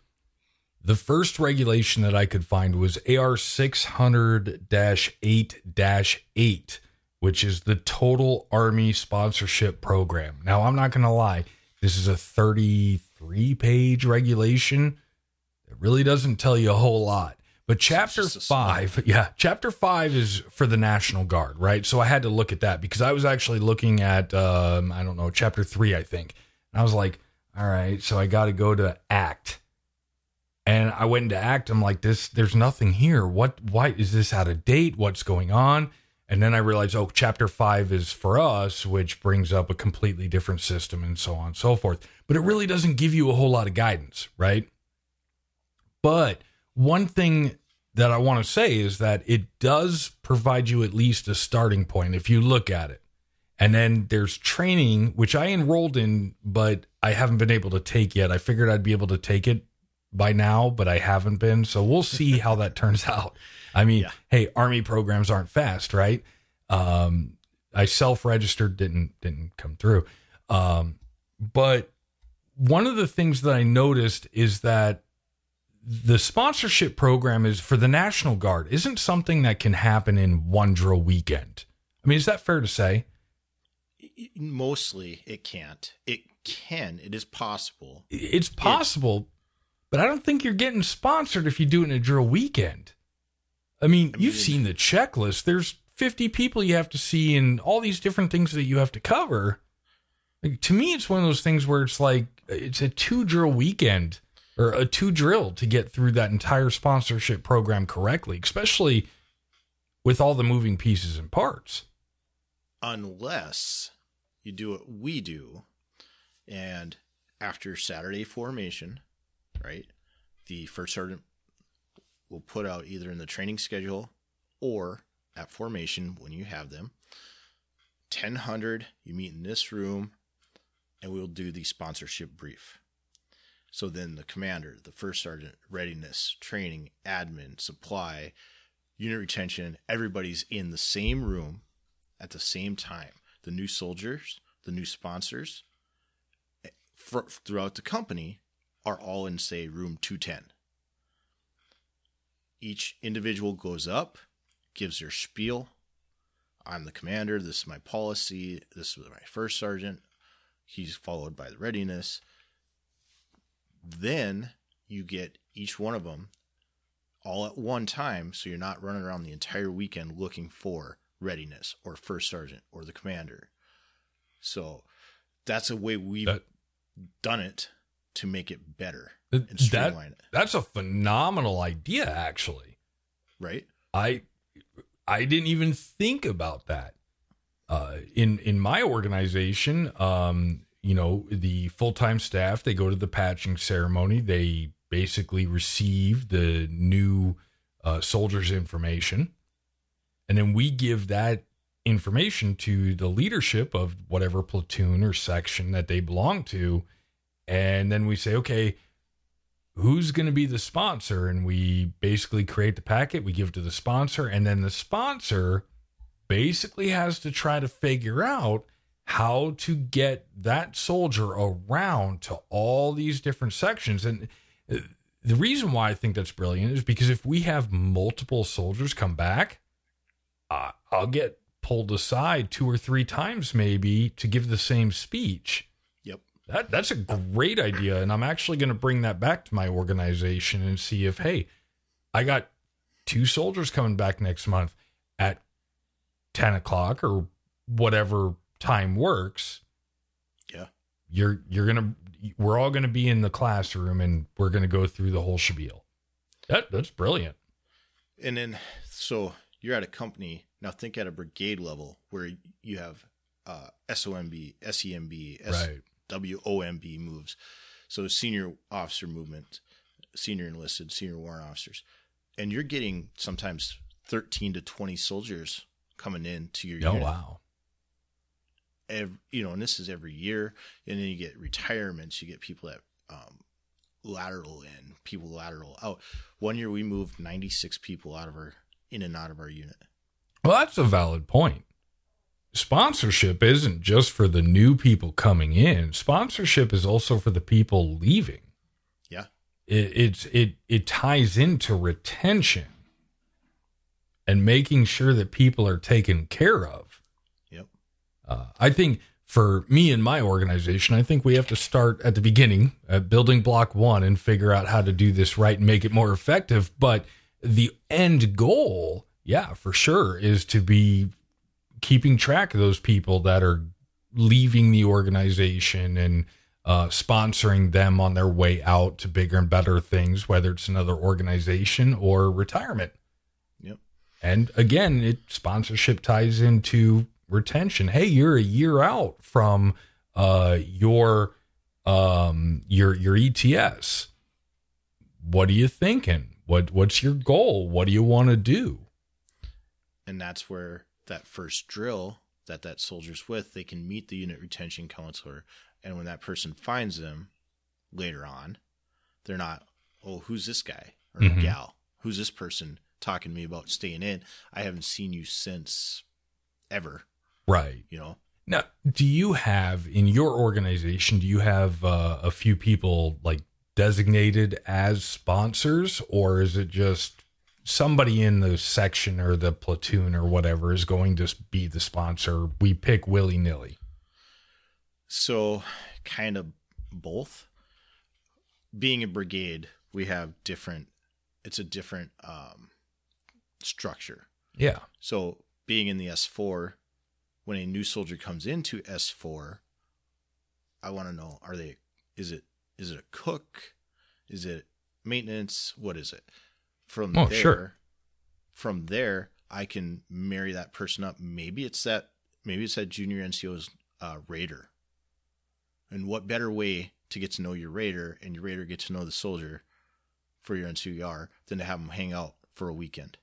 the 0.84 0.96
first 0.96 1.40
regulation 1.40 2.04
that 2.04 2.16
I 2.16 2.28
could 2.28 2.46
find 2.46 2.76
was 2.76 3.00
AR 3.10 3.36
600 3.36 4.68
8 4.72 5.62
8, 6.36 6.80
which 7.20 7.44
is 7.44 7.62
the 7.62 7.76
Total 7.76 8.48
Army 8.52 8.94
Sponsorship 8.94 9.82
Program. 9.82 10.40
Now, 10.46 10.62
I'm 10.62 10.76
not 10.76 10.92
going 10.92 11.04
to 11.04 11.10
lie, 11.10 11.46
this 11.82 11.98
is 11.98 12.08
a 12.08 12.16
33 12.16 13.56
page 13.56 14.06
regulation. 14.06 15.00
Really 15.80 16.04
doesn't 16.04 16.38
tell 16.38 16.58
you 16.58 16.72
a 16.72 16.76
whole 16.76 17.06
lot. 17.06 17.38
But 17.68 17.80
chapter 17.80 18.22
just 18.22 18.38
a 18.38 18.42
small- 18.42 18.68
five, 18.68 19.04
yeah, 19.06 19.30
chapter 19.36 19.72
five 19.72 20.16
is 20.16 20.42
for 20.50 20.66
the 20.66 20.78
National 20.78 21.26
Guard, 21.26 21.60
right? 21.60 21.86
So 21.86 22.00
I 22.00 22.06
had 22.06 22.22
to 22.22 22.30
look 22.30 22.54
at 22.54 22.62
that 22.62 22.80
because 22.80 23.02
I 23.02 23.12
was 23.12 23.26
actually 23.26 23.60
looking 23.60 24.00
at, 24.00 24.34
um, 24.34 24.92
I 24.92 25.04
don't 25.04 25.18
know, 25.18 25.30
chapter 25.30 25.64
three, 25.66 25.94
I 25.94 26.02
think. 26.02 26.34
And 26.72 26.80
I 26.80 26.84
was 26.84 26.94
like, 26.94 27.20
all 27.58 27.68
right, 27.68 28.02
so 28.02 28.18
I 28.18 28.28
got 28.28 28.46
to 28.46 28.54
go 28.54 28.74
to 28.74 28.98
ACT. 29.10 29.60
And 30.66 30.92
I 30.92 31.06
went 31.06 31.24
into 31.24 31.38
act. 31.38 31.70
I'm 31.70 31.82
like, 31.82 32.02
this, 32.02 32.28
there's 32.28 32.56
nothing 32.56 32.94
here. 32.94 33.26
What, 33.26 33.62
why 33.62 33.90
is 33.98 34.12
this 34.12 34.34
out 34.34 34.48
of 34.50 34.66
date? 34.66 34.98
What's 34.98 35.24
going 35.24 35.50
on? 35.50 35.92
And 36.30 36.44
then 36.44 36.54
I 36.54 36.58
realized, 36.58 36.94
oh, 36.94 37.10
chapter 37.14 37.48
five 37.48 37.92
is 37.92 38.12
for 38.12 38.38
us, 38.38 38.86
which 38.86 39.22
brings 39.22 39.54
up 39.54 39.70
a 39.70 39.74
completely 39.74 40.28
different 40.28 40.60
system 40.60 41.04
and 41.04 41.18
so 41.18 41.36
on 41.36 41.48
and 41.48 41.56
so 41.56 41.78
forth. 41.78 42.06
But 42.28 42.36
it 42.36 42.42
really 42.42 42.68
doesn't 42.68 42.96
give 42.96 43.14
you 43.14 43.30
a 43.30 43.34
whole 43.34 43.50
lot 43.50 43.68
of 43.68 43.74
guidance, 43.76 44.28
right? 44.38 44.68
But 46.02 46.42
one 46.74 47.08
thing 47.08 47.58
that 47.94 48.12
I 48.12 48.18
want 48.18 48.44
to 48.46 48.50
say 48.50 48.78
is 48.78 49.00
that 49.00 49.24
it 49.26 49.48
does 49.60 50.12
provide 50.22 50.70
you 50.70 50.84
at 50.84 50.94
least 50.94 51.28
a 51.28 51.36
starting 51.36 51.84
point 51.86 52.14
if 52.16 52.30
you 52.30 52.40
look 52.42 52.70
at 52.70 52.92
it. 52.92 53.02
And 53.60 53.74
then 53.74 54.06
there's 54.10 54.38
training, 54.38 55.14
which 55.16 55.34
I 55.34 55.48
enrolled 55.48 55.98
in, 55.98 56.36
but 56.46 56.86
I 57.02 57.14
haven't 57.14 57.38
been 57.38 57.50
able 57.50 57.72
to 57.72 57.80
take 57.80 58.16
yet. 58.16 58.32
I 58.32 58.38
figured 58.38 58.70
I'd 58.70 58.84
be 58.84 58.92
able 58.92 59.08
to 59.08 59.18
take 59.18 59.48
it 59.48 59.66
by 60.14 60.32
now, 60.32 60.70
but 60.70 60.88
I 60.88 61.00
haven't 61.00 61.38
been. 61.38 61.66
So 61.66 61.84
we'll 61.84 62.04
see 62.04 62.38
how 62.38 62.54
that 62.56 62.76
turns 62.84 63.08
out. 63.08 63.36
I 63.74 63.84
mean, 63.84 64.04
Yeah. 64.04 64.12
hey, 64.30 64.50
army 64.56 64.84
programs 64.84 65.32
aren't 65.32 65.50
fast, 65.50 65.92
right? 65.94 66.24
Um, 66.70 67.38
I 67.74 67.86
self-registered, 67.86 68.78
didn't 68.78 69.14
didn't 69.22 69.52
come 69.58 69.76
through. 69.76 70.06
Um, 70.50 71.00
but 71.40 71.92
one 72.56 72.86
of 72.88 72.96
the 72.96 73.08
things 73.08 73.42
that 73.42 73.54
I 73.56 73.64
noticed 73.64 74.28
is 74.32 74.62
that 74.62 75.04
the 75.90 76.20
sponsorship 76.20 76.98
program 76.98 77.46
is 77.46 77.62
for 77.62 77.78
the 77.78 77.88
National 77.88 78.36
Guard 78.36 78.68
isn't 78.70 79.00
something 79.00 79.42
that 79.44 79.58
can 79.60 79.72
happen 79.72 80.18
in 80.18 80.50
one 80.50 80.74
drill 80.74 81.02
weekend. 81.02 81.64
I 82.04 82.10
mean, 82.10 82.18
is 82.18 82.26
that 82.26 82.42
fair 82.42 82.60
to 82.60 82.68
say? 82.68 83.06
Mostly, 84.36 85.24
it 85.26 85.46
can't. 85.46 85.94
It 86.06 86.22
can. 86.44 87.00
It 87.02 87.16
is 87.16 87.24
possible. 87.24 88.04
It's 88.10 88.50
possible, 88.50 89.30
but 89.90 90.02
I 90.02 90.06
don't 90.06 90.24
think 90.26 90.44
you're 90.44 90.54
getting 90.54 90.84
sponsored 90.84 91.48
if 91.48 91.58
you 91.60 91.66
do 91.66 91.84
it 91.84 91.86
in 91.86 91.92
a 91.92 92.00
drill 92.00 92.28
weekend. 92.28 92.94
I 93.82 93.88
mean, 93.88 94.12
I 94.16 94.20
you've 94.20 94.34
mean- 94.34 94.44
seen 94.44 94.64
the 94.64 94.74
checklist. 94.74 95.44
There's 95.46 95.76
50 95.96 96.28
people 96.30 96.64
you 96.64 96.76
have 96.76 96.90
to 96.90 96.98
see 96.98 97.36
and 97.38 97.60
all 97.62 97.80
these 97.80 98.00
different 98.02 98.32
things 98.32 98.52
that 98.52 98.64
you 98.64 98.78
have 98.78 98.92
to 98.92 99.00
cover. 99.00 99.62
Like, 100.44 100.60
to 100.62 100.74
me, 100.74 100.94
it's 100.94 101.10
one 101.10 101.20
of 101.22 101.26
those 101.26 101.42
things 101.42 101.66
where 101.66 101.82
it's 101.84 102.00
like 102.00 102.28
it's 102.50 102.82
a 102.82 102.90
two 102.90 103.24
drill 103.24 103.52
weekend 103.52 104.20
or 104.58 104.74
uh, 104.74 104.80
a 104.80 104.86
two 104.86 105.12
drill 105.12 105.52
to 105.52 105.66
get 105.66 105.92
through 105.92 106.12
that 106.14 106.32
entire 106.32 106.70
sponsorship 106.70 107.44
program 107.44 107.86
correctly, 107.86 108.40
especially 108.44 109.08
with 110.04 110.20
all 110.22 110.34
the 110.34 110.44
moving 110.44 110.78
pieces 110.78 111.18
and 111.18 111.32
parts. 111.32 111.84
unless 112.82 113.92
you 114.44 114.52
do 114.52 114.70
what 114.72 114.90
we 114.90 115.20
do 115.20 115.64
and 116.48 116.98
after 117.42 117.76
saturday 117.76 118.24
formation 118.24 119.00
right 119.64 119.88
the 120.46 120.66
first 120.68 120.94
sergeant 120.94 121.22
will 122.30 122.40
put 122.40 122.66
out 122.66 122.86
either 122.86 123.12
in 123.12 123.18
the 123.18 123.26
training 123.26 123.58
schedule 123.58 124.12
or 124.62 125.02
at 125.36 125.52
formation 125.52 126.16
when 126.20 126.32
you 126.32 126.46
have 126.46 126.70
them 126.70 126.92
1000 128.16 128.86
you 129.04 129.14
meet 129.14 129.34
in 129.34 129.44
this 129.44 129.72
room 129.72 130.12
and 131.02 131.12
we'll 131.12 131.28
do 131.28 131.52
the 131.52 131.64
sponsorship 131.64 132.32
brief 132.38 132.80
so 133.78 133.90
then 133.90 134.16
the 134.16 134.24
commander 134.24 134.78
the 134.84 134.92
first 134.92 135.22
sergeant 135.22 135.56
readiness 135.70 136.36
training 136.40 136.90
admin 137.06 137.60
supply 137.60 138.34
unit 138.98 139.20
retention 139.20 139.78
everybody's 139.88 140.46
in 140.50 140.72
the 140.72 140.78
same 140.78 141.24
room 141.24 141.62
at 142.20 142.32
the 142.32 142.40
same 142.40 142.76
time. 142.76 143.12
The 143.44 143.52
new 143.52 143.68
soldiers, 143.68 144.40
the 144.66 144.72
new 144.72 144.86
sponsors 144.86 145.64
eh, 146.66 146.70
fr- 146.96 147.30
throughout 147.46 147.76
the 147.76 147.82
company 147.82 148.40
are 148.86 149.00
all 149.00 149.26
in, 149.26 149.38
say, 149.38 149.68
room 149.68 149.98
210. 150.02 150.52
Each 152.60 152.98
individual 153.04 153.54
goes 153.54 153.88
up, 153.88 154.18
gives 154.74 155.00
their 155.00 155.12
spiel. 155.12 155.70
I'm 156.66 156.86
the 156.86 156.92
commander. 156.92 157.40
This 157.40 157.60
is 157.60 157.68
my 157.68 157.78
policy. 157.80 158.62
This 158.76 158.98
is 158.98 159.10
my 159.10 159.20
first 159.26 159.60
sergeant. 159.60 160.00
He's 160.66 160.96
followed 160.96 161.36
by 161.36 161.50
the 161.50 161.58
readiness. 161.58 162.22
Then 163.88 164.52
you 164.88 165.04
get 165.04 165.38
each 165.54 165.80
one 165.80 165.96
of 165.96 166.04
them 166.04 166.30
all 167.24 167.46
at 167.46 167.58
one 167.58 167.86
time 167.86 168.32
so 168.34 168.50
you're 168.50 168.58
not 168.58 168.82
running 168.82 169.02
around 169.02 169.24
the 169.24 169.32
entire 169.34 169.70
weekend 169.72 170.18
looking 170.18 170.48
for 170.50 170.98
readiness 171.20 171.76
or 171.84 171.96
first 171.96 172.30
sergeant 172.30 172.62
or 172.72 172.86
the 172.86 172.94
commander 172.94 173.50
so 174.40 174.84
that's 175.46 175.70
a 175.70 175.76
way 175.76 175.98
we've 175.98 176.28
That- 176.28 176.46
done 177.22 177.40
it 177.42 177.70
to 178.16 178.28
make 178.28 178.50
it 178.50 178.78
better 178.78 179.12
and 179.32 179.60
streamline 179.60 180.14
it 180.14 180.22
that's 180.32 180.54
a 180.54 180.62
phenomenal 180.62 181.60
idea, 181.62 182.10
actually. 182.10 182.78
right 183.40 183.66
I 183.94 184.22
I 185.08 185.26
didn't 185.26 185.48
even 185.48 185.74
think 185.74 186.26
about 186.26 186.68
that. 186.68 186.94
Uh, 187.70 187.98
in 188.16 188.40
in 188.40 188.60
my 188.60 188.82
organization, 188.84 189.92
um, 190.00 190.66
you 190.84 190.94
know, 190.94 191.26
the 191.30 191.68
full 191.70 191.94
time 191.94 192.20
staff 192.20 192.64
they 192.64 192.74
go 192.74 192.90
to 192.90 192.96
the 192.96 193.08
patching 193.08 193.58
ceremony. 193.58 194.20
They 194.20 194.72
basically 194.90 195.46
receive 195.46 196.30
the 196.30 196.68
new 196.72 197.36
uh, 197.84 198.02
soldiers' 198.02 198.52
information, 198.52 199.34
and 200.30 200.38
then 200.38 200.54
we 200.54 200.70
give 200.72 201.08
that 201.08 201.44
information 201.86 202.56
to 202.56 202.96
the 202.96 203.08
leadership 203.08 203.74
of 203.74 203.96
whatever 204.08 204.44
platoon 204.44 205.04
or 205.04 205.14
section 205.14 205.72
that 205.72 205.88
they 205.88 206.00
belong 206.00 206.44
to, 206.44 206.84
and 207.48 207.92
then 207.92 208.06
we 208.06 208.16
say, 208.16 208.36
okay, 208.36 208.76
who's 209.78 210.12
going 210.12 210.26
to 210.26 210.32
be 210.32 210.46
the 210.46 210.60
sponsor? 210.60 211.28
And 211.28 211.46
we 211.46 211.94
basically 212.00 212.44
create 212.44 212.76
the 212.76 212.82
packet 212.82 213.24
we 213.24 213.32
give 213.32 213.50
it 213.50 213.54
to 213.54 213.62
the 213.62 213.72
sponsor 213.72 214.28
and 214.28 214.46
then 214.46 214.62
the 214.62 214.70
sponsor 214.70 215.66
basically 216.28 216.90
has 216.90 217.20
to 217.20 217.32
try 217.32 217.60
to 217.60 217.68
figure 217.68 218.24
out 218.24 218.66
how 219.08 219.56
to 219.58 219.76
get 219.76 220.28
that 220.36 220.76
soldier 220.76 221.32
around 221.32 222.22
to 222.22 222.40
all 222.50 222.94
these 222.94 223.22
different 223.22 223.54
sections. 223.54 224.06
And 224.06 224.28
uh, 224.72 224.78
the 225.24 225.36
reason 225.36 225.74
why 225.74 225.90
i 225.90 225.94
think 225.94 226.16
that's 226.16 226.32
brilliant 226.32 226.72
is 226.72 226.84
because 226.84 227.10
if 227.10 227.26
we 227.26 227.42
have 227.42 227.74
multiple 227.74 228.46
soldiers 228.46 228.94
come 228.94 229.16
back 229.16 229.60
uh, 230.50 230.72
i'll 230.92 231.08
get 231.08 231.40
pulled 231.68 231.92
aside 231.92 232.50
two 232.50 232.70
or 232.70 232.78
three 232.78 233.04
times 233.04 233.54
maybe 233.54 234.08
to 234.12 234.26
give 234.26 234.48
the 234.48 234.58
same 234.58 234.90
speech. 234.90 235.68
Yep. 236.04 236.22
That 236.48 236.72
that's 236.72 236.92
a 236.92 236.96
great 236.96 237.60
idea, 237.60 238.02
and 238.02 238.10
I'm 238.10 238.24
actually 238.24 238.56
going 238.56 238.70
to 238.70 238.74
bring 238.74 239.02
that 239.02 239.20
back 239.20 239.44
to 239.46 239.56
my 239.56 239.68
organization 239.68 240.66
and 240.66 240.80
see 240.80 241.06
if 241.06 241.18
hey, 241.18 241.48
I 242.14 242.24
got 242.24 242.48
two 243.06 243.26
soldiers 243.26 243.70
coming 243.70 243.98
back 243.98 244.22
next 244.22 244.48
month 244.48 244.74
at 245.20 245.42
ten 246.34 246.54
o'clock 246.54 247.04
or 247.04 247.28
whatever 247.68 248.36
time 248.60 248.96
works. 248.96 249.62
Yeah. 250.54 250.68
You're 251.10 251.42
you're 251.50 251.66
gonna 251.66 251.94
we're 252.38 252.58
all 252.58 252.70
gonna 252.72 252.88
be 252.88 253.08
in 253.08 253.22
the 253.22 253.30
classroom 253.30 254.02
and 254.02 254.26
we're 254.38 254.50
gonna 254.50 254.68
go 254.68 254.88
through 254.88 255.12
the 255.12 255.22
whole 255.22 255.38
spiel. 255.38 255.84
That 256.50 256.72
that's 256.72 256.90
brilliant. 256.90 257.36
and 258.24 258.38
then 258.38 258.58
so 258.90 259.34
you're 259.62 259.76
at 259.76 259.84
a 259.84 259.88
company 259.88 260.46
now 260.62 260.72
think 260.72 260.98
at 260.98 261.08
a 261.08 261.12
brigade 261.12 261.60
level 261.60 262.00
where 262.10 262.30
you 262.64 262.78
have 262.80 263.06
uh, 263.46 263.68
SOMB, 263.90 264.56
SEMB. 264.62 265.42
SWOMB 266.10 267.00
moves. 267.00 267.36
So 267.88 268.08
senior 268.08 268.54
officer 268.72 269.08
movement, 269.08 269.62
senior 270.16 270.48
enlisted, 270.48 270.92
senior 270.92 271.18
warrant 271.18 271.48
officers. 271.50 271.84
And 272.38 272.52
you're 272.52 272.64
getting 272.64 273.10
sometimes 273.18 273.78
13 274.06 274.54
to 274.54 274.62
20 274.62 274.96
soldiers 274.96 275.66
coming 275.98 276.26
in 276.26 276.50
to 276.54 276.68
your 276.68 276.80
Oh 276.88 276.94
unit. 276.94 277.04
wow. 277.04 277.40
Ev 278.90 279.18
you 279.32 279.44
know, 279.44 279.52
and 279.52 279.62
this 279.62 279.80
is 279.80 279.90
every 279.90 280.14
year. 280.14 280.54
And 280.86 280.98
then 280.98 281.06
you 281.06 281.16
get 281.16 281.38
retirements, 281.38 282.22
you 282.22 282.28
get 282.28 282.40
people 282.40 282.70
that 282.70 282.80
um, 283.10 283.40
lateral 284.04 284.62
in, 284.62 284.96
people 285.04 285.30
lateral 285.30 285.78
out. 285.82 286.00
One 286.40 286.58
year 286.58 286.70
we 286.70 286.84
moved 286.84 287.20
96 287.20 287.78
people 287.80 288.16
out 288.16 288.28
of 288.28 288.36
our 288.36 288.54
in 288.90 289.02
and 289.02 289.16
out 289.16 289.32
of 289.32 289.40
our 289.40 289.50
unit. 289.50 289.76
Well, 290.44 290.58
that's 290.58 290.78
a 290.78 290.84
valid 290.84 291.28
point. 291.28 291.66
Sponsorship 292.54 293.44
isn't 293.44 293.82
just 293.82 294.12
for 294.12 294.28
the 294.28 294.42
new 294.42 294.76
people 294.76 295.12
coming 295.12 295.54
in. 295.54 295.94
Sponsorship 295.94 296.74
is 296.74 296.86
also 296.86 297.18
for 297.18 297.30
the 297.30 297.42
people 297.42 297.96
leaving. 297.98 298.42
Yeah. 299.10 299.26
It 299.68 299.92
it's 299.96 300.26
it 300.28 300.54
it 300.68 300.88
ties 300.88 301.38
into 301.38 301.76
retention 301.76 302.66
and 304.26 304.44
making 304.44 304.86
sure 304.86 305.14
that 305.14 305.32
people 305.32 305.68
are 305.68 305.78
taken 305.78 306.26
care 306.26 306.66
of. 306.66 306.87
Uh, 308.28 308.48
I 308.60 308.70
think 308.70 309.00
for 309.24 309.66
me 309.68 309.92
and 309.92 310.04
my 310.04 310.22
organization, 310.22 310.96
I 310.96 311.04
think 311.04 311.26
we 311.26 311.36
have 311.36 311.48
to 311.48 311.56
start 311.56 312.02
at 312.02 312.16
the 312.16 312.22
beginning, 312.22 312.74
at 312.88 313.10
building 313.10 313.42
block 313.42 313.76
one, 313.76 314.04
and 314.04 314.20
figure 314.20 314.54
out 314.54 314.68
how 314.68 314.82
to 314.82 314.92
do 314.92 315.12
this 315.12 315.38
right 315.38 315.58
and 315.58 315.68
make 315.68 315.84
it 315.84 315.92
more 315.92 316.12
effective. 316.12 316.72
But 316.80 317.06
the 317.42 317.72
end 317.90 318.36
goal, 318.36 319.06
yeah, 319.24 319.54
for 319.54 319.74
sure, 319.74 320.18
is 320.18 320.46
to 320.46 320.62
be 320.62 321.10
keeping 321.82 322.18
track 322.18 322.54
of 322.54 322.60
those 322.60 322.80
people 322.80 323.20
that 323.22 323.44
are 323.44 323.64
leaving 324.14 324.72
the 324.72 324.86
organization 324.86 325.98
and 325.98 326.26
uh, 326.66 326.88
sponsoring 326.88 327.72
them 327.72 328.00
on 328.00 328.14
their 328.14 328.28
way 328.28 328.62
out 328.64 328.98
to 328.98 329.08
bigger 329.08 329.38
and 329.38 329.50
better 329.50 329.80
things, 329.80 330.28
whether 330.28 330.52
it's 330.52 330.68
another 330.68 330.94
organization 330.94 331.94
or 331.94 332.32
retirement. 332.32 332.92
Yep. 333.62 333.78
And 334.22 334.52
again, 334.56 335.02
it 335.02 335.20
sponsorship 335.28 336.02
ties 336.02 336.42
into 336.42 337.08
retention. 337.30 337.90
Hey, 337.90 338.06
you're 338.06 338.38
a 338.38 338.42
year 338.42 338.82
out 338.82 339.18
from 339.22 339.76
uh, 340.16 340.58
your 340.66 341.36
um, 341.86 342.64
your 342.68 342.96
your 342.96 343.16
ETS. 343.18 344.08
What 345.24 345.50
are 345.50 345.54
you 345.54 345.68
thinking? 345.68 346.36
What 346.46 346.72
what's 346.72 347.04
your 347.04 347.14
goal? 347.14 347.70
What 347.70 347.88
do 347.88 347.94
you 347.94 348.04
want 348.04 348.30
to 348.30 348.38
do? 348.38 348.80
And 350.06 350.20
that's 350.22 350.50
where 350.50 350.86
that 351.08 351.28
first 351.28 351.68
drill 351.68 352.20
that 352.46 352.62
that 352.62 352.80
soldier's 352.80 353.28
with, 353.28 353.54
they 353.54 353.64
can 353.66 353.86
meet 353.86 354.08
the 354.08 354.16
unit 354.16 354.40
retention 354.40 354.88
counselor 354.88 355.44
and 355.84 355.98
when 355.98 356.06
that 356.06 356.22
person 356.22 356.54
finds 356.54 356.98
them 356.98 357.28
later 357.94 358.26
on, 358.26 358.58
they're 359.26 359.38
not, 359.38 359.64
oh, 360.06 360.20
who's 360.20 360.46
this 360.46 360.62
guy 360.62 360.94
or 361.14 361.22
Mhm. 361.22 361.42
gal? 361.42 361.76
Who's 362.00 362.18
this 362.18 362.32
person 362.32 362.80
talking 363.02 363.32
to 363.32 363.36
me 363.36 363.44
about 363.44 363.70
staying 363.70 364.02
in? 364.02 364.24
I 364.54 364.64
haven't 364.64 364.86
seen 364.86 365.12
you 365.14 365.26
since 365.26 366.04
ever, 366.72 367.04
Right. 367.48 367.84
you 367.90 367.98
know? 367.98 368.18
Now, 368.46 368.64
do 368.90 369.06
you 369.06 369.34
have 369.34 369.88
in 369.88 370.08
your 370.08 370.32
organization? 370.32 371.20
Do 371.20 371.28
you 371.28 371.40
have 371.40 371.84
uh, 371.84 372.20
a 372.24 372.32
few 372.32 372.56
people 372.56 373.20
like 373.24 373.42
designated 373.76 374.60
as 374.66 375.04
sponsors, 375.04 376.02
or 376.10 376.42
is 376.42 376.56
it 376.56 376.70
just 376.70 377.26
somebody 377.64 378.22
in 378.24 378.40
the 378.40 378.58
section 378.58 379.20
or 379.20 379.36
the 379.36 379.52
platoon 379.52 380.16
or 380.16 380.26
whatever 380.26 380.74
is 380.74 380.86
going 380.86 381.18
to 381.18 381.36
be 381.52 381.68
the 381.68 381.82
sponsor? 381.82 382.50
We 382.62 382.74
pick 382.74 383.06
willy 383.06 383.38
nilly. 383.38 383.78
So, 385.10 385.64
kind 386.06 386.38
of 386.38 386.48
both. 386.92 387.48
Being 388.78 389.04
a 389.04 389.08
brigade, 389.08 389.70
we 389.92 390.06
have 390.06 390.34
different, 390.44 390.88
it's 391.44 391.60
a 391.60 391.64
different 391.64 392.12
um, 392.24 392.70
structure. 393.62 394.28
Yeah. 394.56 394.80
So, 395.00 395.40
being 395.66 395.88
in 395.88 395.98
the 395.98 396.08
S4, 396.08 396.74
when 397.48 397.58
a 397.58 397.66
new 397.66 397.86
soldier 397.86 398.18
comes 398.18 398.46
into 398.46 398.82
S4, 398.82 399.60
I 400.84 400.90
want 400.90 401.08
to 401.08 401.16
know 401.16 401.40
are 401.42 401.56
they 401.56 401.78
is 402.18 402.34
it 402.34 402.44
is 402.78 402.92
it 402.92 403.00
a 403.00 403.04
cook? 403.12 403.74
Is 404.28 404.44
it 404.46 404.66
maintenance? 405.06 405.74
What 405.78 405.96
is 405.96 406.12
it? 406.12 406.24
From 406.88 407.18
Oh, 407.18 407.28
there 407.28 407.40
sure. 407.40 407.74
from 408.54 408.88
there 408.88 409.30
I 409.50 409.64
can 409.64 410.02
marry 410.10 410.52
that 410.52 410.74
person 410.74 411.06
up. 411.06 411.22
Maybe 411.22 411.64
it's 411.64 411.82
that 411.84 412.10
maybe 412.44 412.66
it's 412.66 412.76
that 412.76 412.90
junior 412.90 413.26
NCO's 413.26 413.70
uh, 414.02 414.18
rater. 414.28 414.68
And 415.90 416.06
what 416.06 416.28
better 416.28 416.52
way 416.52 416.92
to 417.12 417.20
get 417.20 417.32
to 417.32 417.42
know 417.42 417.54
your 417.54 417.70
rater 417.70 418.18
and 418.22 418.36
your 418.36 418.44
rater 418.44 418.66
get 418.66 418.80
to 418.80 418.94
know 418.94 419.06
the 419.06 419.12
soldier 419.14 419.64
for 420.44 420.58
your 420.58 420.68
NCR 420.68 421.30
than 421.48 421.60
to 421.60 421.64
have 421.64 421.80
them 421.80 421.92
hang 421.92 422.12
out 422.12 422.34
for 422.54 422.68
a 422.68 422.74
weekend? 422.74 423.18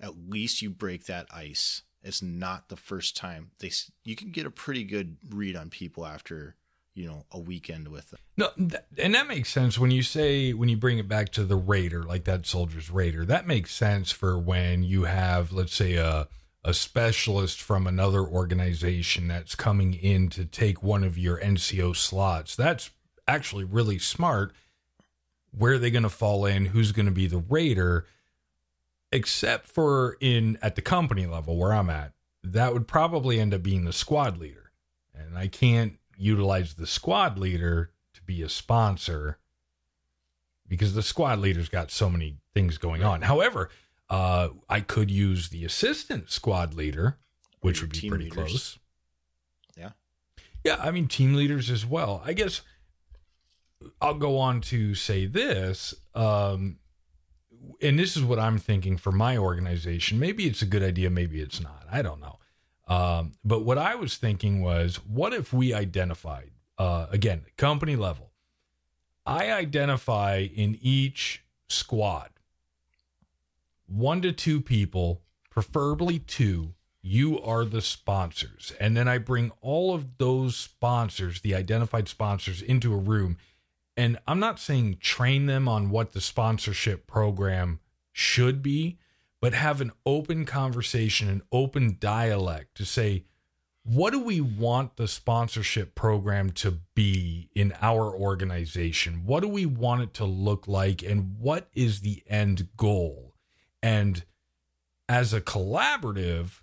At 0.00 0.30
least 0.30 0.62
you 0.62 0.70
break 0.70 1.04
that 1.04 1.26
ice. 1.30 1.82
It's 2.02 2.22
not 2.22 2.68
the 2.68 2.76
first 2.76 3.16
time 3.16 3.52
they. 3.58 3.70
You 4.04 4.16
can 4.16 4.30
get 4.30 4.46
a 4.46 4.50
pretty 4.50 4.84
good 4.84 5.16
read 5.30 5.56
on 5.56 5.70
people 5.70 6.04
after 6.04 6.56
you 6.94 7.06
know 7.06 7.24
a 7.30 7.38
weekend 7.38 7.88
with 7.88 8.10
them. 8.10 8.20
No, 8.36 8.50
th- 8.56 8.82
and 8.98 9.14
that 9.14 9.28
makes 9.28 9.50
sense 9.50 9.78
when 9.78 9.90
you 9.90 10.02
say 10.02 10.52
when 10.52 10.68
you 10.68 10.76
bring 10.76 10.98
it 10.98 11.08
back 11.08 11.30
to 11.32 11.44
the 11.44 11.56
rater, 11.56 12.02
like 12.02 12.24
that 12.24 12.46
soldier's 12.46 12.90
rater. 12.90 13.24
That 13.24 13.46
makes 13.46 13.74
sense 13.74 14.10
for 14.10 14.38
when 14.38 14.82
you 14.82 15.04
have, 15.04 15.52
let's 15.52 15.74
say, 15.74 15.94
a 15.94 16.28
a 16.64 16.74
specialist 16.74 17.60
from 17.60 17.86
another 17.86 18.22
organization 18.22 19.26
that's 19.28 19.54
coming 19.54 19.94
in 19.94 20.28
to 20.28 20.44
take 20.44 20.82
one 20.82 21.02
of 21.02 21.18
your 21.18 21.40
NCO 21.40 21.96
slots. 21.96 22.54
That's 22.54 22.90
actually 23.26 23.64
really 23.64 23.98
smart. 23.98 24.52
Where 25.50 25.74
are 25.74 25.78
they 25.78 25.90
going 25.90 26.04
to 26.04 26.08
fall 26.08 26.46
in? 26.46 26.66
Who's 26.66 26.92
going 26.92 27.06
to 27.06 27.12
be 27.12 27.26
the 27.26 27.42
rater? 27.48 28.06
Except 29.12 29.66
for 29.66 30.16
in 30.20 30.58
at 30.62 30.74
the 30.74 30.82
company 30.82 31.26
level 31.26 31.56
where 31.56 31.72
I'm 31.72 31.90
at, 31.90 32.12
that 32.42 32.72
would 32.72 32.88
probably 32.88 33.38
end 33.38 33.54
up 33.54 33.62
being 33.62 33.84
the 33.84 33.92
squad 33.92 34.38
leader, 34.38 34.72
and 35.14 35.36
I 35.36 35.48
can't 35.48 35.98
utilize 36.16 36.74
the 36.74 36.86
squad 36.86 37.38
leader 37.38 37.90
to 38.14 38.22
be 38.22 38.42
a 38.42 38.48
sponsor 38.48 39.38
because 40.66 40.94
the 40.94 41.02
squad 41.02 41.38
leader's 41.38 41.68
got 41.68 41.90
so 41.90 42.08
many 42.08 42.38
things 42.54 42.78
going 42.78 43.02
on. 43.02 43.22
However, 43.22 43.68
uh, 44.08 44.48
I 44.68 44.80
could 44.80 45.10
use 45.10 45.50
the 45.50 45.64
assistant 45.64 46.30
squad 46.30 46.74
leader, 46.74 47.18
which 47.60 47.80
would 47.80 47.92
be 47.92 48.08
pretty 48.08 48.24
leaders. 48.24 48.36
close. 48.36 48.78
Yeah. 49.76 49.90
Yeah, 50.64 50.76
I 50.80 50.90
mean 50.90 51.08
team 51.08 51.34
leaders 51.34 51.70
as 51.70 51.84
well. 51.84 52.22
I 52.24 52.32
guess 52.32 52.62
I'll 54.00 54.14
go 54.14 54.38
on 54.38 54.60
to 54.62 54.94
say 54.94 55.26
this, 55.26 55.94
um, 56.14 56.78
and 57.80 57.98
this 57.98 58.16
is 58.16 58.22
what 58.22 58.38
I'm 58.38 58.58
thinking 58.58 58.96
for 58.96 59.12
my 59.12 59.36
organization. 59.36 60.18
Maybe 60.18 60.46
it's 60.46 60.62
a 60.62 60.66
good 60.66 60.82
idea, 60.82 61.10
maybe 61.10 61.40
it's 61.40 61.60
not. 61.60 61.86
I 61.90 62.02
don't 62.02 62.20
know. 62.20 62.38
Um, 62.88 63.32
but 63.44 63.64
what 63.64 63.78
I 63.78 63.94
was 63.94 64.16
thinking 64.16 64.60
was, 64.60 64.96
what 64.96 65.32
if 65.32 65.52
we 65.52 65.72
identified, 65.72 66.50
uh, 66.78 67.06
again, 67.10 67.42
company 67.56 67.96
level? 67.96 68.30
I 69.24 69.52
identify 69.52 70.38
in 70.38 70.78
each 70.80 71.44
squad 71.68 72.30
one 73.92 74.22
to 74.22 74.32
two 74.32 74.60
people, 74.60 75.22
preferably 75.50 76.18
two. 76.18 76.74
You 77.02 77.40
are 77.42 77.64
the 77.64 77.82
sponsors. 77.82 78.72
And 78.80 78.96
then 78.96 79.08
I 79.08 79.18
bring 79.18 79.50
all 79.60 79.92
of 79.92 80.18
those 80.18 80.56
sponsors, 80.56 81.40
the 81.40 81.54
identified 81.54 82.08
sponsors, 82.08 82.62
into 82.62 82.94
a 82.94 82.96
room. 82.96 83.36
And 83.96 84.18
I'm 84.26 84.40
not 84.40 84.58
saying 84.58 84.98
train 85.00 85.46
them 85.46 85.68
on 85.68 85.90
what 85.90 86.12
the 86.12 86.20
sponsorship 86.20 87.06
program 87.06 87.80
should 88.12 88.62
be, 88.62 88.98
but 89.40 89.54
have 89.54 89.80
an 89.80 89.92
open 90.06 90.44
conversation, 90.44 91.28
an 91.28 91.42
open 91.50 91.96
dialect 92.00 92.76
to 92.76 92.84
say, 92.84 93.24
what 93.84 94.12
do 94.12 94.20
we 94.20 94.40
want 94.40 94.96
the 94.96 95.08
sponsorship 95.08 95.94
program 95.94 96.50
to 96.50 96.78
be 96.94 97.50
in 97.54 97.74
our 97.82 98.14
organization? 98.14 99.22
What 99.26 99.40
do 99.40 99.48
we 99.48 99.66
want 99.66 100.02
it 100.02 100.14
to 100.14 100.24
look 100.24 100.68
like? 100.68 101.02
And 101.02 101.36
what 101.40 101.68
is 101.74 102.00
the 102.00 102.22
end 102.28 102.68
goal? 102.76 103.34
And 103.82 104.24
as 105.08 105.34
a 105.34 105.40
collaborative, 105.40 106.62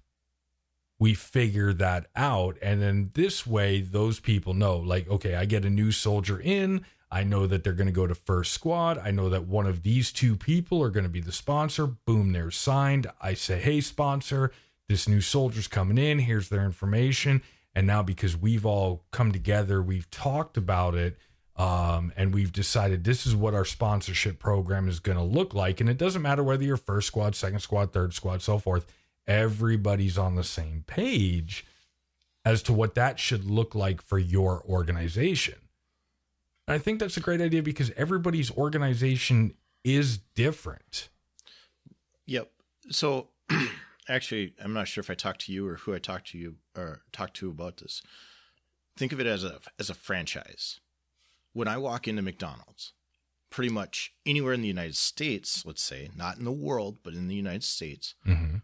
we 0.98 1.14
figure 1.14 1.74
that 1.74 2.08
out. 2.16 2.58
And 2.62 2.82
then 2.82 3.12
this 3.14 3.46
way, 3.46 3.82
those 3.82 4.20
people 4.20 4.54
know, 4.54 4.78
like, 4.78 5.10
okay, 5.10 5.36
I 5.36 5.44
get 5.46 5.66
a 5.66 5.70
new 5.70 5.92
soldier 5.92 6.40
in. 6.40 6.86
I 7.12 7.24
know 7.24 7.48
that 7.48 7.64
they're 7.64 7.74
going 7.74 7.88
to 7.88 7.94
go 7.94 8.06
to 8.06 8.14
first 8.14 8.52
squad. 8.54 9.00
I 9.00 9.12
know 9.12 9.30
that 9.30 9.48
one 9.48 9.66
of 9.66 9.82
these 9.82 10.12
two 10.12 10.36
people 10.36 10.84
are 10.84 10.92
going 10.92 11.06
to 11.06 11.10
be 11.10 11.22
the 11.22 11.32
sponsor. 11.32 11.88
Boom, 11.88 12.34
they're 12.34 12.52
signed. 12.52 13.08
I 13.20 13.34
say, 13.34 13.60
hey, 13.60 13.82
sponsor, 13.82 14.52
this 14.88 15.08
new 15.08 15.22
soldier's 15.22 15.68
coming 15.68 15.98
in. 15.98 16.20
Here's 16.20 16.50
their 16.50 16.64
information. 16.64 17.42
And 17.74 17.88
now, 17.88 18.04
because 18.04 18.38
we've 18.38 18.66
all 18.66 19.06
come 19.12 19.32
together, 19.32 19.82
we've 19.82 20.10
talked 20.12 20.58
about 20.58 20.96
it, 20.96 21.18
um, 21.56 22.12
and 22.16 22.34
we've 22.34 22.52
decided 22.52 23.04
this 23.04 23.26
is 23.26 23.36
what 23.36 23.54
our 23.54 23.66
sponsorship 23.66 24.40
program 24.40 24.88
is 24.88 25.00
going 25.00 25.18
to 25.18 25.24
look 25.24 25.54
like. 25.54 25.82
And 25.82 25.90
it 25.90 25.98
doesn't 25.98 26.22
matter 26.22 26.44
whether 26.44 26.64
you're 26.64 26.78
first 26.78 27.08
squad, 27.08 27.36
second 27.36 27.60
squad, 27.60 27.92
third 27.92 28.14
squad, 28.14 28.42
so 28.42 28.58
forth. 28.60 28.86
Everybody's 29.28 30.18
on 30.18 30.36
the 30.36 30.44
same 30.44 30.84
page 30.88 31.66
as 32.46 32.64
to 32.64 32.74
what 32.74 32.96
that 32.96 33.20
should 33.20 33.46
look 33.46 33.76
like 33.76 34.02
for 34.02 34.18
your 34.18 34.64
organization. 34.68 35.56
And 36.70 36.76
I 36.76 36.78
think 36.78 37.00
that's 37.00 37.18
a 37.18 37.22
great 37.22 37.42
idea 37.42 37.64
because 37.64 37.92
everybody's 37.98 38.52
organization 38.52 39.56
is 39.84 40.20
different. 40.36 41.10
Yep. 42.26 42.52
So 42.92 43.30
actually, 44.10 44.54
I'm 44.64 44.74
not 44.74 44.88
sure 44.88 45.02
if 45.02 45.10
I 45.10 45.16
talked 45.16 45.42
to 45.48 45.52
you 45.54 45.68
or 45.68 45.76
who 45.76 45.94
I 45.96 46.00
talked 46.00 46.28
to 46.32 46.38
you 46.38 46.56
or 46.78 47.02
talked 47.12 47.36
to 47.38 47.50
about 47.50 47.78
this. 47.78 48.02
Think 48.98 49.12
of 49.12 49.20
it 49.20 49.28
as 49.28 49.44
a 49.44 49.60
as 49.80 49.90
a 49.90 49.94
franchise. 49.96 50.80
When 51.54 51.68
I 51.68 51.78
walk 51.78 52.08
into 52.08 52.22
McDonald's, 52.22 52.94
pretty 53.50 53.72
much 53.72 54.14
anywhere 54.26 54.54
in 54.54 54.62
the 54.62 54.68
United 54.68 54.96
States, 54.96 55.66
let's 55.66 55.82
say, 55.82 56.10
not 56.16 56.38
in 56.38 56.46
the 56.46 56.52
world, 56.52 57.00
but 57.02 57.14
in 57.14 57.28
the 57.28 57.36
United 57.36 57.64
States, 57.64 58.14
Mm-hmm. 58.28 58.58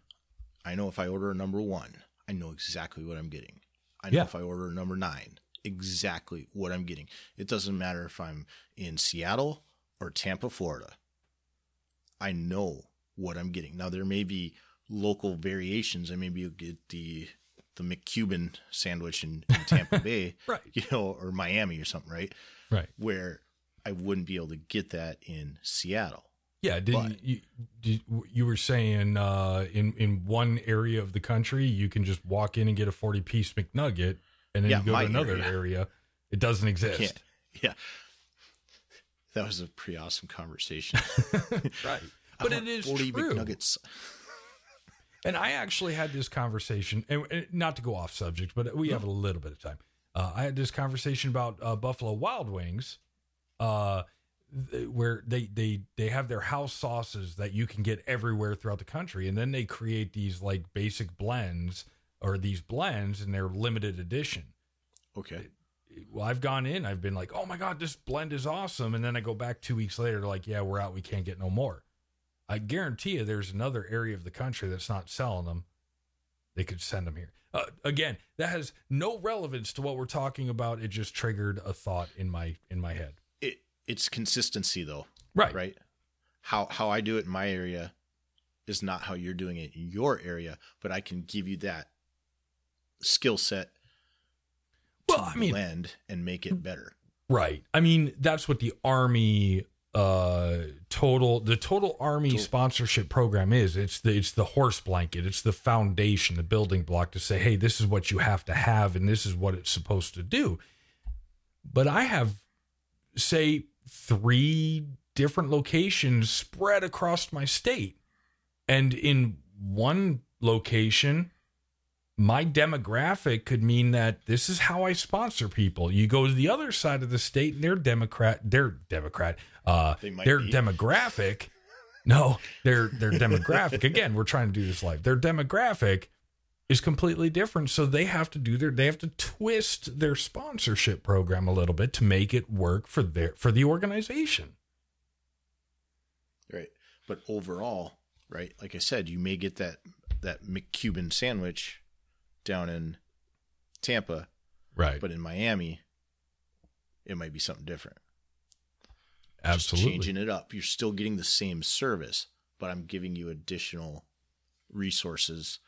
I 0.64 0.74
know 0.74 0.88
if 0.88 0.98
I 0.98 1.06
order 1.06 1.30
a 1.30 1.34
number 1.34 1.60
one, 1.60 1.98
I 2.28 2.32
know 2.32 2.50
exactly 2.50 3.04
what 3.04 3.16
I'm 3.16 3.28
getting. 3.28 3.60
I 4.02 4.10
know 4.10 4.16
Yeah. 4.18 4.22
if 4.24 4.34
I 4.34 4.42
order 4.42 4.68
a 4.68 4.74
number 4.74 4.96
nine, 4.96 5.38
exactly 5.66 6.46
what 6.52 6.72
I'm 6.72 6.84
getting. 6.84 7.08
It 7.36 7.48
doesn't 7.48 7.76
matter 7.76 8.04
if 8.04 8.20
I'm 8.20 8.46
in 8.76 8.96
Seattle 8.96 9.62
or 10.00 10.10
Tampa, 10.10 10.48
Florida. 10.50 10.92
I 12.20 12.32
know 12.32 12.84
what 13.16 13.36
I'm 13.36 13.50
getting. 13.50 13.76
Now 13.76 13.88
there 13.88 14.04
may 14.04 14.24
be 14.24 14.54
local 14.88 15.34
variations. 15.34 16.10
I 16.10 16.16
maybe 16.16 16.40
you'll 16.40 16.50
get 16.50 16.76
the 16.88 17.28
the 17.76 17.82
McCuban 17.82 18.54
sandwich 18.70 19.22
in, 19.22 19.44
in 19.50 19.56
Tampa 19.66 19.98
Bay, 20.04 20.36
Right. 20.46 20.60
you 20.72 20.82
know, 20.90 21.14
or 21.20 21.30
Miami 21.30 21.78
or 21.78 21.84
something, 21.84 22.10
right? 22.10 22.32
Right. 22.70 22.88
Where 22.98 23.40
I 23.84 23.92
wouldn't 23.92 24.26
be 24.26 24.36
able 24.36 24.48
to 24.48 24.56
get 24.56 24.90
that 24.90 25.18
in 25.26 25.58
Seattle. 25.62 26.24
Yeah. 26.62 26.80
Didn't 26.80 27.18
you, 27.22 27.40
you 28.32 28.46
were 28.46 28.56
saying 28.56 29.16
uh, 29.18 29.66
in 29.72 29.92
in 29.94 30.24
one 30.24 30.58
area 30.66 31.00
of 31.02 31.12
the 31.12 31.20
country 31.20 31.66
you 31.66 31.88
can 31.88 32.04
just 32.04 32.24
walk 32.24 32.56
in 32.56 32.66
and 32.66 32.76
get 32.76 32.88
a 32.88 32.92
forty 32.92 33.20
piece 33.20 33.52
McNugget, 33.52 34.16
and 34.56 34.64
then 34.64 34.70
Yeah, 34.70 34.78
you 34.80 34.86
go 34.86 34.98
to 34.98 35.06
another 35.06 35.32
area. 35.36 35.46
area. 35.46 35.88
It 36.30 36.38
doesn't 36.40 36.66
exist. 36.66 37.22
Yeah. 37.62 37.74
That 39.34 39.46
was 39.46 39.60
a 39.60 39.66
pretty 39.66 39.98
awesome 39.98 40.28
conversation. 40.28 40.98
Right. 41.84 42.00
But 42.38 42.52
it 42.52 42.66
is 42.68 42.84
40 42.86 43.12
true. 43.12 43.34
McNuggets. 43.34 43.78
And 45.24 45.36
I 45.36 45.52
actually 45.52 45.94
had 45.94 46.12
this 46.12 46.28
conversation, 46.28 47.04
and, 47.08 47.26
and 47.30 47.46
not 47.52 47.76
to 47.76 47.82
go 47.82 47.94
off 47.94 48.12
subject, 48.12 48.54
but 48.54 48.76
we 48.76 48.90
have 48.90 49.02
a 49.04 49.10
little 49.10 49.40
bit 49.40 49.52
of 49.52 49.60
time. 49.60 49.78
Uh, 50.14 50.32
I 50.34 50.42
had 50.44 50.54
this 50.56 50.70
conversation 50.70 51.30
about 51.30 51.58
uh, 51.62 51.76
Buffalo 51.76 52.12
Wild 52.12 52.48
Wings, 52.48 52.98
uh, 53.58 54.02
th- 54.70 54.88
where 54.88 55.22
they 55.26 55.46
they 55.52 55.80
they 55.96 56.08
have 56.10 56.28
their 56.28 56.40
house 56.40 56.72
sauces 56.72 57.36
that 57.36 57.52
you 57.52 57.66
can 57.66 57.82
get 57.82 58.02
everywhere 58.06 58.54
throughout 58.54 58.78
the 58.78 58.84
country, 58.84 59.28
and 59.28 59.36
then 59.36 59.50
they 59.50 59.64
create 59.64 60.12
these 60.12 60.40
like 60.42 60.62
basic 60.74 61.16
blends 61.18 61.84
or 62.20 62.38
these 62.38 62.60
blends, 62.60 63.20
and 63.20 63.34
they're 63.34 63.48
limited 63.48 63.98
edition. 63.98 64.44
Okay. 65.16 65.48
Well, 66.10 66.24
I've 66.26 66.40
gone 66.42 66.66
in, 66.66 66.84
I've 66.84 67.00
been 67.00 67.14
like, 67.14 67.32
oh 67.34 67.46
my 67.46 67.56
god, 67.56 67.78
this 67.80 67.96
blend 67.96 68.32
is 68.32 68.46
awesome, 68.46 68.94
and 68.94 69.02
then 69.04 69.16
I 69.16 69.20
go 69.20 69.34
back 69.34 69.60
two 69.62 69.76
weeks 69.76 69.98
later, 69.98 70.20
like, 70.26 70.46
yeah, 70.46 70.60
we're 70.60 70.78
out, 70.80 70.92
we 70.94 71.00
can't 71.00 71.24
get 71.24 71.38
no 71.38 71.48
more. 71.48 71.84
I 72.48 72.58
guarantee 72.58 73.12
you, 73.16 73.24
there's 73.24 73.50
another 73.50 73.86
area 73.90 74.14
of 74.14 74.24
the 74.24 74.30
country 74.30 74.68
that's 74.68 74.88
not 74.88 75.08
selling 75.08 75.46
them. 75.46 75.64
They 76.54 76.64
could 76.64 76.80
send 76.80 77.06
them 77.06 77.16
here. 77.16 77.32
Uh, 77.54 77.64
again, 77.84 78.18
that 78.36 78.48
has 78.50 78.72
no 78.90 79.18
relevance 79.18 79.72
to 79.74 79.82
what 79.82 79.96
we're 79.96 80.04
talking 80.04 80.48
about. 80.48 80.80
It 80.82 80.88
just 80.88 81.14
triggered 81.14 81.58
a 81.64 81.72
thought 81.72 82.08
in 82.16 82.28
my 82.28 82.56
in 82.70 82.80
my 82.80 82.92
head. 82.92 83.14
It 83.40 83.60
it's 83.86 84.08
consistency 84.10 84.84
though, 84.84 85.06
Right. 85.34 85.54
right? 85.54 85.78
How 86.42 86.66
how 86.70 86.90
I 86.90 87.00
do 87.00 87.16
it 87.16 87.24
in 87.24 87.30
my 87.30 87.48
area 87.48 87.92
is 88.66 88.82
not 88.82 89.02
how 89.02 89.14
you're 89.14 89.32
doing 89.34 89.56
it 89.56 89.74
in 89.74 89.88
your 89.88 90.20
area, 90.22 90.58
but 90.82 90.92
I 90.92 91.00
can 91.00 91.22
give 91.22 91.48
you 91.48 91.56
that 91.58 91.88
skill 93.00 93.38
set 93.38 93.70
Well, 95.08 95.18
to 95.18 95.24
I 95.24 95.34
mean, 95.36 95.50
blend 95.50 95.94
and 96.08 96.24
make 96.24 96.46
it 96.46 96.62
better. 96.62 96.96
Right. 97.28 97.64
I 97.74 97.80
mean, 97.80 98.14
that's 98.20 98.48
what 98.48 98.60
the 98.60 98.72
army 98.84 99.64
uh 99.94 100.58
total 100.90 101.40
the 101.40 101.56
total 101.56 101.96
army 101.98 102.30
Total- 102.30 102.44
sponsorship 102.44 103.08
program 103.08 103.52
is. 103.52 103.76
It's 103.78 103.98
the 103.98 104.14
it's 104.16 104.30
the 104.30 104.44
horse 104.44 104.78
blanket. 104.80 105.24
It's 105.26 105.40
the 105.40 105.52
foundation, 105.52 106.36
the 106.36 106.42
building 106.42 106.82
block 106.82 107.12
to 107.12 107.18
say, 107.18 107.38
"Hey, 107.38 107.56
this 107.56 107.80
is 107.80 107.86
what 107.86 108.10
you 108.10 108.18
have 108.18 108.44
to 108.44 108.54
have 108.54 108.94
and 108.94 109.08
this 109.08 109.24
is 109.24 109.34
what 109.34 109.54
it's 109.54 109.70
supposed 109.70 110.12
to 110.14 110.22
do." 110.22 110.58
But 111.64 111.86
I 111.88 112.02
have 112.02 112.34
say 113.16 113.64
3 113.88 114.84
different 115.14 115.48
locations 115.48 116.28
spread 116.30 116.84
across 116.84 117.32
my 117.32 117.46
state. 117.46 117.96
And 118.68 118.92
in 118.92 119.38
one 119.58 120.20
location, 120.40 121.32
my 122.18 122.44
demographic 122.44 123.44
could 123.44 123.62
mean 123.62 123.90
that 123.90 124.24
this 124.26 124.48
is 124.48 124.60
how 124.60 124.84
I 124.84 124.94
sponsor 124.94 125.48
people. 125.48 125.92
You 125.92 126.06
go 126.06 126.26
to 126.26 126.32
the 126.32 126.48
other 126.48 126.72
side 126.72 127.02
of 127.02 127.10
the 127.10 127.18
state 127.18 127.54
and 127.54 127.64
they're 127.64 127.76
Democrat, 127.76 128.40
they're 128.42 128.70
Democrat, 128.88 129.38
uh, 129.66 129.94
their 130.00 130.40
be. 130.40 130.50
demographic. 130.50 131.48
No, 132.08 132.38
their 132.62 132.86
their 132.86 133.10
demographic. 133.10 133.82
Again, 133.82 134.14
we're 134.14 134.22
trying 134.22 134.46
to 134.46 134.52
do 134.52 134.64
this 134.64 134.80
live. 134.80 135.02
Their 135.02 135.16
demographic 135.16 136.04
is 136.68 136.80
completely 136.80 137.30
different, 137.30 137.68
so 137.68 137.84
they 137.84 138.04
have 138.04 138.30
to 138.30 138.38
do 138.38 138.56
their 138.56 138.70
they 138.70 138.86
have 138.86 138.98
to 138.98 139.08
twist 139.08 139.98
their 139.98 140.14
sponsorship 140.14 141.02
program 141.02 141.48
a 141.48 141.52
little 141.52 141.74
bit 141.74 141.92
to 141.94 142.04
make 142.04 142.32
it 142.32 142.48
work 142.48 142.86
for 142.86 143.02
their 143.02 143.34
for 143.36 143.50
the 143.50 143.64
organization. 143.64 144.52
Right. 146.52 146.68
But 147.08 147.22
overall, 147.28 147.94
right, 148.28 148.52
like 148.62 148.76
I 148.76 148.78
said, 148.78 149.08
you 149.08 149.18
may 149.18 149.36
get 149.36 149.56
that 149.56 149.78
that 150.20 150.44
McCuban 150.44 151.12
sandwich 151.12 151.82
down 152.46 152.70
in 152.70 152.96
Tampa, 153.82 154.28
Right. 154.74 155.00
but 155.00 155.10
in 155.10 155.20
Miami, 155.20 155.80
it 157.04 157.16
might 157.18 157.32
be 157.32 157.38
something 157.38 157.64
different. 157.66 157.98
Just 159.44 159.72
Absolutely. 159.72 159.92
changing 159.92 160.16
it 160.16 160.28
up. 160.28 160.52
You're 160.54 160.62
still 160.62 160.92
getting 160.92 161.16
the 161.16 161.24
same 161.24 161.62
service, 161.62 162.26
but 162.58 162.70
I'm 162.70 162.84
giving 162.84 163.14
you 163.14 163.28
additional 163.28 164.04
resources 164.72 165.58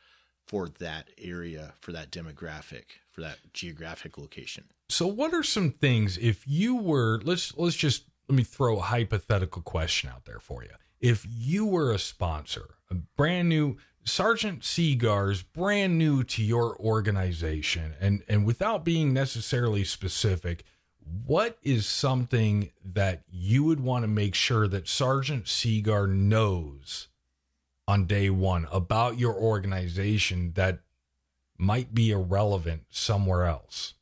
for 0.45 0.67
that 0.79 1.09
area, 1.17 1.73
for 1.79 1.91
that 1.91 2.11
demographic, 2.11 2.85
for 3.11 3.21
that 3.21 3.37
geographic 3.53 4.17
location. 4.17 4.65
So 4.89 5.05
what 5.07 5.33
are 5.33 5.43
some 5.43 5.71
things 5.71 6.17
if 6.17 6.47
you 6.47 6.75
were 6.75 7.21
let's 7.23 7.55
let's 7.55 7.75
just 7.75 8.05
let 8.27 8.35
me 8.35 8.43
throw 8.43 8.77
a 8.77 8.81
hypothetical 8.81 9.61
question 9.61 10.09
out 10.09 10.25
there 10.25 10.39
for 10.39 10.63
you. 10.63 10.71
If 10.99 11.25
you 11.29 11.65
were 11.65 11.91
a 11.93 11.99
sponsor, 11.99 12.75
a 12.89 12.95
brand 12.95 13.47
new 13.47 13.77
Sergeant 14.03 14.61
Seagar's 14.61 15.43
brand 15.43 15.97
new 15.97 16.23
to 16.23 16.43
your 16.43 16.77
organization 16.79 17.93
and 17.99 18.23
and 18.27 18.45
without 18.45 18.83
being 18.83 19.13
necessarily 19.13 19.83
specific, 19.83 20.63
what 21.25 21.57
is 21.63 21.87
something 21.87 22.71
that 22.83 23.23
you 23.29 23.63
would 23.63 23.79
want 23.79 24.03
to 24.03 24.07
make 24.07 24.35
sure 24.35 24.67
that 24.67 24.87
Sergeant 24.87 25.45
Seagar 25.45 26.07
knows 26.07 27.07
on 27.87 28.05
day 28.05 28.29
1 28.29 28.67
about 28.71 29.17
your 29.17 29.33
organization 29.33 30.53
that 30.53 30.79
might 31.57 31.93
be 31.93 32.11
irrelevant 32.11 32.83
somewhere 32.89 33.45
else? 33.45 33.95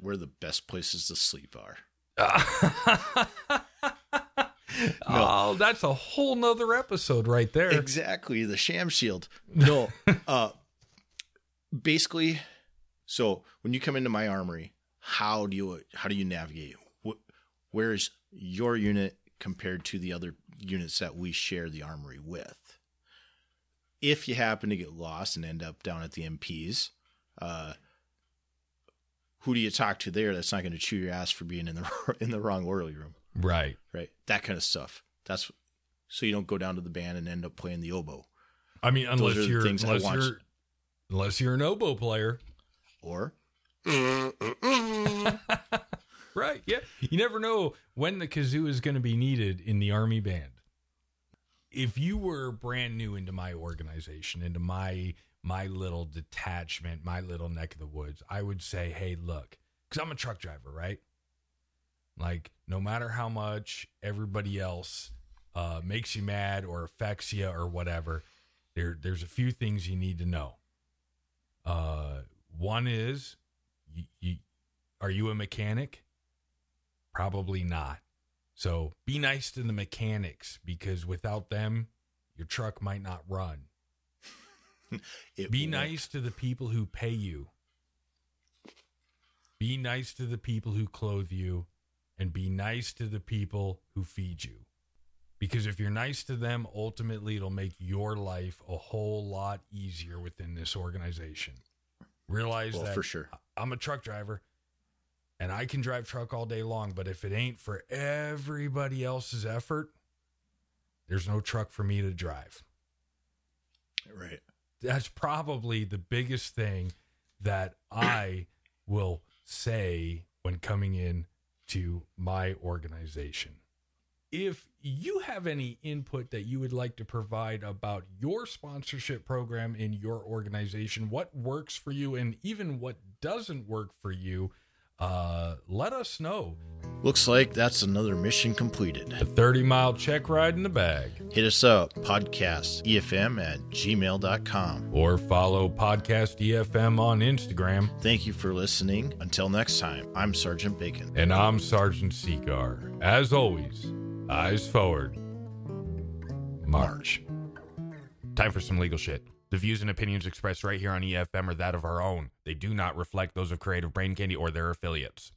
Where 0.00 0.16
the 0.16 0.26
best 0.26 0.66
places 0.66 1.08
to 1.08 1.16
sleep 1.16 1.56
are. 1.56 1.78
Oh, 5.06 5.54
that's 5.54 5.82
a 5.82 5.92
whole 5.92 6.36
nother 6.36 6.72
episode 6.74 7.26
right 7.26 7.52
there. 7.52 7.70
Exactly, 7.70 8.44
the 8.44 8.56
sham 8.56 8.88
shield. 8.88 9.28
No, 9.54 9.88
uh, 10.28 10.50
basically, 11.82 12.40
so 13.06 13.42
when 13.62 13.72
you 13.72 13.80
come 13.80 13.96
into 13.96 14.10
my 14.10 14.28
armory, 14.28 14.72
how 15.00 15.46
do 15.46 15.56
you 15.56 15.80
how 15.94 16.08
do 16.08 16.14
you 16.14 16.24
navigate? 16.24 16.76
Wh- 17.06 17.18
Where's 17.70 18.10
your 18.30 18.76
unit 18.76 19.16
compared 19.38 19.84
to 19.86 19.98
the 19.98 20.12
other 20.12 20.34
units 20.58 20.98
that 21.00 21.16
we 21.16 21.32
share 21.32 21.68
the 21.68 21.82
armory 21.82 22.18
with? 22.22 22.78
If 24.00 24.28
you 24.28 24.34
happen 24.34 24.70
to 24.70 24.76
get 24.76 24.92
lost 24.92 25.36
and 25.36 25.44
end 25.44 25.62
up 25.62 25.82
down 25.82 26.02
at 26.02 26.12
the 26.12 26.22
MPs, 26.28 26.90
uh, 27.42 27.74
who 29.40 29.54
do 29.54 29.60
you 29.60 29.70
talk 29.70 29.98
to 30.00 30.10
there? 30.10 30.34
That's 30.34 30.52
not 30.52 30.62
going 30.62 30.72
to 30.72 30.78
chew 30.78 30.96
your 30.96 31.12
ass 31.12 31.30
for 31.30 31.44
being 31.44 31.66
in 31.68 31.74
the 31.76 32.16
in 32.20 32.30
the 32.30 32.40
wrong 32.40 32.64
orderly 32.64 32.94
room 32.94 33.14
Right. 33.34 33.76
right? 33.92 34.10
That 34.26 34.42
kind 34.42 34.56
of 34.56 34.62
stuff. 34.62 35.02
That's 35.24 35.50
so 36.08 36.26
you 36.26 36.32
don't 36.32 36.46
go 36.46 36.58
down 36.58 36.74
to 36.74 36.80
the 36.80 36.90
band 36.90 37.18
and 37.18 37.28
end 37.28 37.44
up 37.44 37.56
playing 37.56 37.80
the 37.80 37.92
oboe 37.92 38.26
I 38.82 38.90
mean, 38.90 39.06
unless 39.06 39.36
you're 39.36 39.66
unless 39.66 40.02
you're 40.02 40.40
unless 41.10 41.40
you're 41.40 41.54
an 41.54 41.62
oboe 41.62 41.94
player. 41.94 42.40
or 43.02 43.34
Right. 46.34 46.62
Yeah. 46.64 46.78
You 47.00 47.18
never 47.18 47.40
know 47.40 47.74
when 47.94 48.18
the 48.20 48.28
kazoo 48.28 48.68
is 48.68 48.80
going 48.80 48.94
to 48.94 49.00
be 49.00 49.16
needed 49.16 49.60
in 49.60 49.78
the 49.80 49.90
army 49.90 50.20
band. 50.20 50.52
If 51.70 51.98
you 51.98 52.16
were 52.16 52.52
brand 52.52 52.96
new 52.96 53.16
into 53.16 53.32
my 53.32 53.52
organization, 53.52 54.42
into 54.42 54.60
my 54.60 55.14
my 55.42 55.66
little 55.66 56.04
detachment, 56.04 57.04
my 57.04 57.20
little 57.20 57.48
neck 57.48 57.72
of 57.74 57.80
the 57.80 57.86
woods, 57.86 58.22
I 58.28 58.42
would 58.42 58.62
say, 58.62 58.90
"Hey, 58.90 59.16
look, 59.20 59.58
cuz 59.90 60.00
I'm 60.00 60.10
a 60.10 60.14
truck 60.14 60.38
driver, 60.38 60.70
right? 60.70 61.00
Like 62.20 62.50
no 62.68 62.80
matter 62.80 63.08
how 63.08 63.28
much 63.28 63.88
everybody 64.02 64.58
else 64.60 65.10
uh 65.54 65.80
makes 65.82 66.14
you 66.14 66.22
mad 66.22 66.64
or 66.64 66.84
affects 66.84 67.32
you 67.32 67.48
or 67.48 67.66
whatever, 67.66 68.22
there 68.74 68.96
there's 69.00 69.22
a 69.22 69.26
few 69.26 69.50
things 69.50 69.88
you 69.88 69.96
need 69.96 70.18
to 70.18 70.26
know. 70.26 70.56
Uh 71.64 72.22
one 72.56 72.86
is 72.86 73.36
you, 73.92 74.04
you 74.20 74.36
are 75.00 75.10
you 75.10 75.30
a 75.30 75.34
mechanic? 75.34 76.04
Probably 77.14 77.64
not. 77.64 77.98
So 78.54 78.92
be 79.06 79.18
nice 79.18 79.50
to 79.52 79.62
the 79.62 79.72
mechanics 79.72 80.58
because 80.64 81.06
without 81.06 81.48
them, 81.48 81.88
your 82.36 82.46
truck 82.46 82.82
might 82.82 83.02
not 83.02 83.22
run. 83.28 83.62
Be 85.36 85.62
won't. 85.62 85.70
nice 85.70 86.08
to 86.08 86.20
the 86.20 86.30
people 86.30 86.68
who 86.68 86.84
pay 86.84 87.10
you. 87.10 87.48
Be 89.58 89.76
nice 89.76 90.12
to 90.14 90.24
the 90.24 90.38
people 90.38 90.72
who 90.72 90.86
clothe 90.86 91.30
you 91.30 91.66
and 92.20 92.32
be 92.32 92.50
nice 92.50 92.92
to 92.92 93.06
the 93.06 93.18
people 93.18 93.80
who 93.94 94.04
feed 94.04 94.44
you. 94.44 94.58
Because 95.38 95.66
if 95.66 95.80
you're 95.80 95.90
nice 95.90 96.22
to 96.24 96.36
them, 96.36 96.66
ultimately 96.74 97.36
it'll 97.36 97.48
make 97.48 97.72
your 97.78 98.14
life 98.14 98.62
a 98.68 98.76
whole 98.76 99.26
lot 99.26 99.62
easier 99.72 100.20
within 100.20 100.54
this 100.54 100.76
organization. 100.76 101.54
Realize 102.28 102.74
Well, 102.74 102.84
that 102.84 102.94
for 102.94 103.02
sure. 103.02 103.30
I'm 103.56 103.72
a 103.72 103.76
truck 103.76 104.02
driver 104.02 104.42
and 105.40 105.50
I 105.50 105.64
can 105.64 105.80
drive 105.80 106.06
truck 106.06 106.34
all 106.34 106.44
day 106.44 106.62
long, 106.62 106.92
but 106.92 107.08
if 107.08 107.24
it 107.24 107.32
ain't 107.32 107.58
for 107.58 107.82
everybody 107.88 109.02
else's 109.02 109.46
effort, 109.46 109.88
there's 111.08 111.26
no 111.26 111.40
truck 111.40 111.72
for 111.72 111.82
me 111.82 112.02
to 112.02 112.10
drive. 112.10 112.62
Right. 114.14 114.40
That's 114.82 115.08
probably 115.08 115.84
the 115.84 115.98
biggest 115.98 116.54
thing 116.54 116.92
that 117.40 117.76
I 117.90 118.46
will 118.86 119.22
say 119.44 120.24
when 120.42 120.58
coming 120.58 120.94
in 120.94 121.26
to 121.70 122.02
my 122.16 122.54
organization. 122.62 123.52
If 124.32 124.68
you 124.80 125.20
have 125.20 125.46
any 125.46 125.78
input 125.82 126.30
that 126.30 126.42
you 126.42 126.60
would 126.60 126.72
like 126.72 126.96
to 126.96 127.04
provide 127.04 127.62
about 127.62 128.04
your 128.20 128.46
sponsorship 128.46 129.24
program 129.24 129.74
in 129.74 129.92
your 129.92 130.24
organization, 130.24 131.10
what 131.10 131.34
works 131.34 131.76
for 131.76 131.90
you 131.90 132.14
and 132.14 132.36
even 132.42 132.78
what 132.80 132.96
doesn't 133.20 133.68
work 133.68 133.90
for 134.00 134.12
you, 134.12 134.52
uh, 135.00 135.56
let 135.68 135.92
us 135.92 136.20
know. 136.20 136.56
Looks 137.02 137.26
like 137.26 137.54
that's 137.54 137.82
another 137.82 138.14
mission 138.14 138.54
completed. 138.54 139.12
A 139.14 139.24
30 139.24 139.62
mile 139.62 139.94
check 139.94 140.28
ride 140.28 140.54
in 140.54 140.62
the 140.62 140.68
bag. 140.68 141.10
Hit 141.32 141.44
us 141.46 141.64
up, 141.64 141.94
podcastefm 141.94 143.42
at 143.42 143.60
gmail.com. 143.70 144.90
Or 144.92 145.16
follow 145.16 145.68
Podcast 145.68 146.38
EFM 146.38 146.98
on 146.98 147.20
Instagram. 147.20 147.88
Thank 148.00 148.26
you 148.26 148.32
for 148.32 148.52
listening. 148.52 149.14
Until 149.20 149.48
next 149.48 149.78
time, 149.78 150.08
I'm 150.14 150.34
Sergeant 150.34 150.78
Bacon. 150.78 151.10
And 151.16 151.32
I'm 151.32 151.58
Sergeant 151.58 152.12
Seagar. 152.12 153.00
As 153.02 153.32
always, 153.32 153.92
eyes 154.28 154.68
forward. 154.68 155.16
March. 156.66 157.22
Time 158.36 158.52
for 158.52 158.60
some 158.60 158.78
legal 158.78 158.98
shit. 158.98 159.26
The 159.50 159.56
views 159.56 159.80
and 159.80 159.90
opinions 159.90 160.26
expressed 160.26 160.62
right 160.62 160.78
here 160.78 160.92
on 160.92 161.02
EFM 161.02 161.48
are 161.48 161.54
that 161.54 161.74
of 161.74 161.84
our 161.84 162.00
own. 162.00 162.30
They 162.44 162.54
do 162.54 162.72
not 162.72 162.96
reflect 162.96 163.34
those 163.34 163.50
of 163.50 163.58
Creative 163.58 163.92
Brain 163.92 164.14
Candy 164.14 164.36
or 164.36 164.48
their 164.48 164.70
affiliates. 164.70 165.32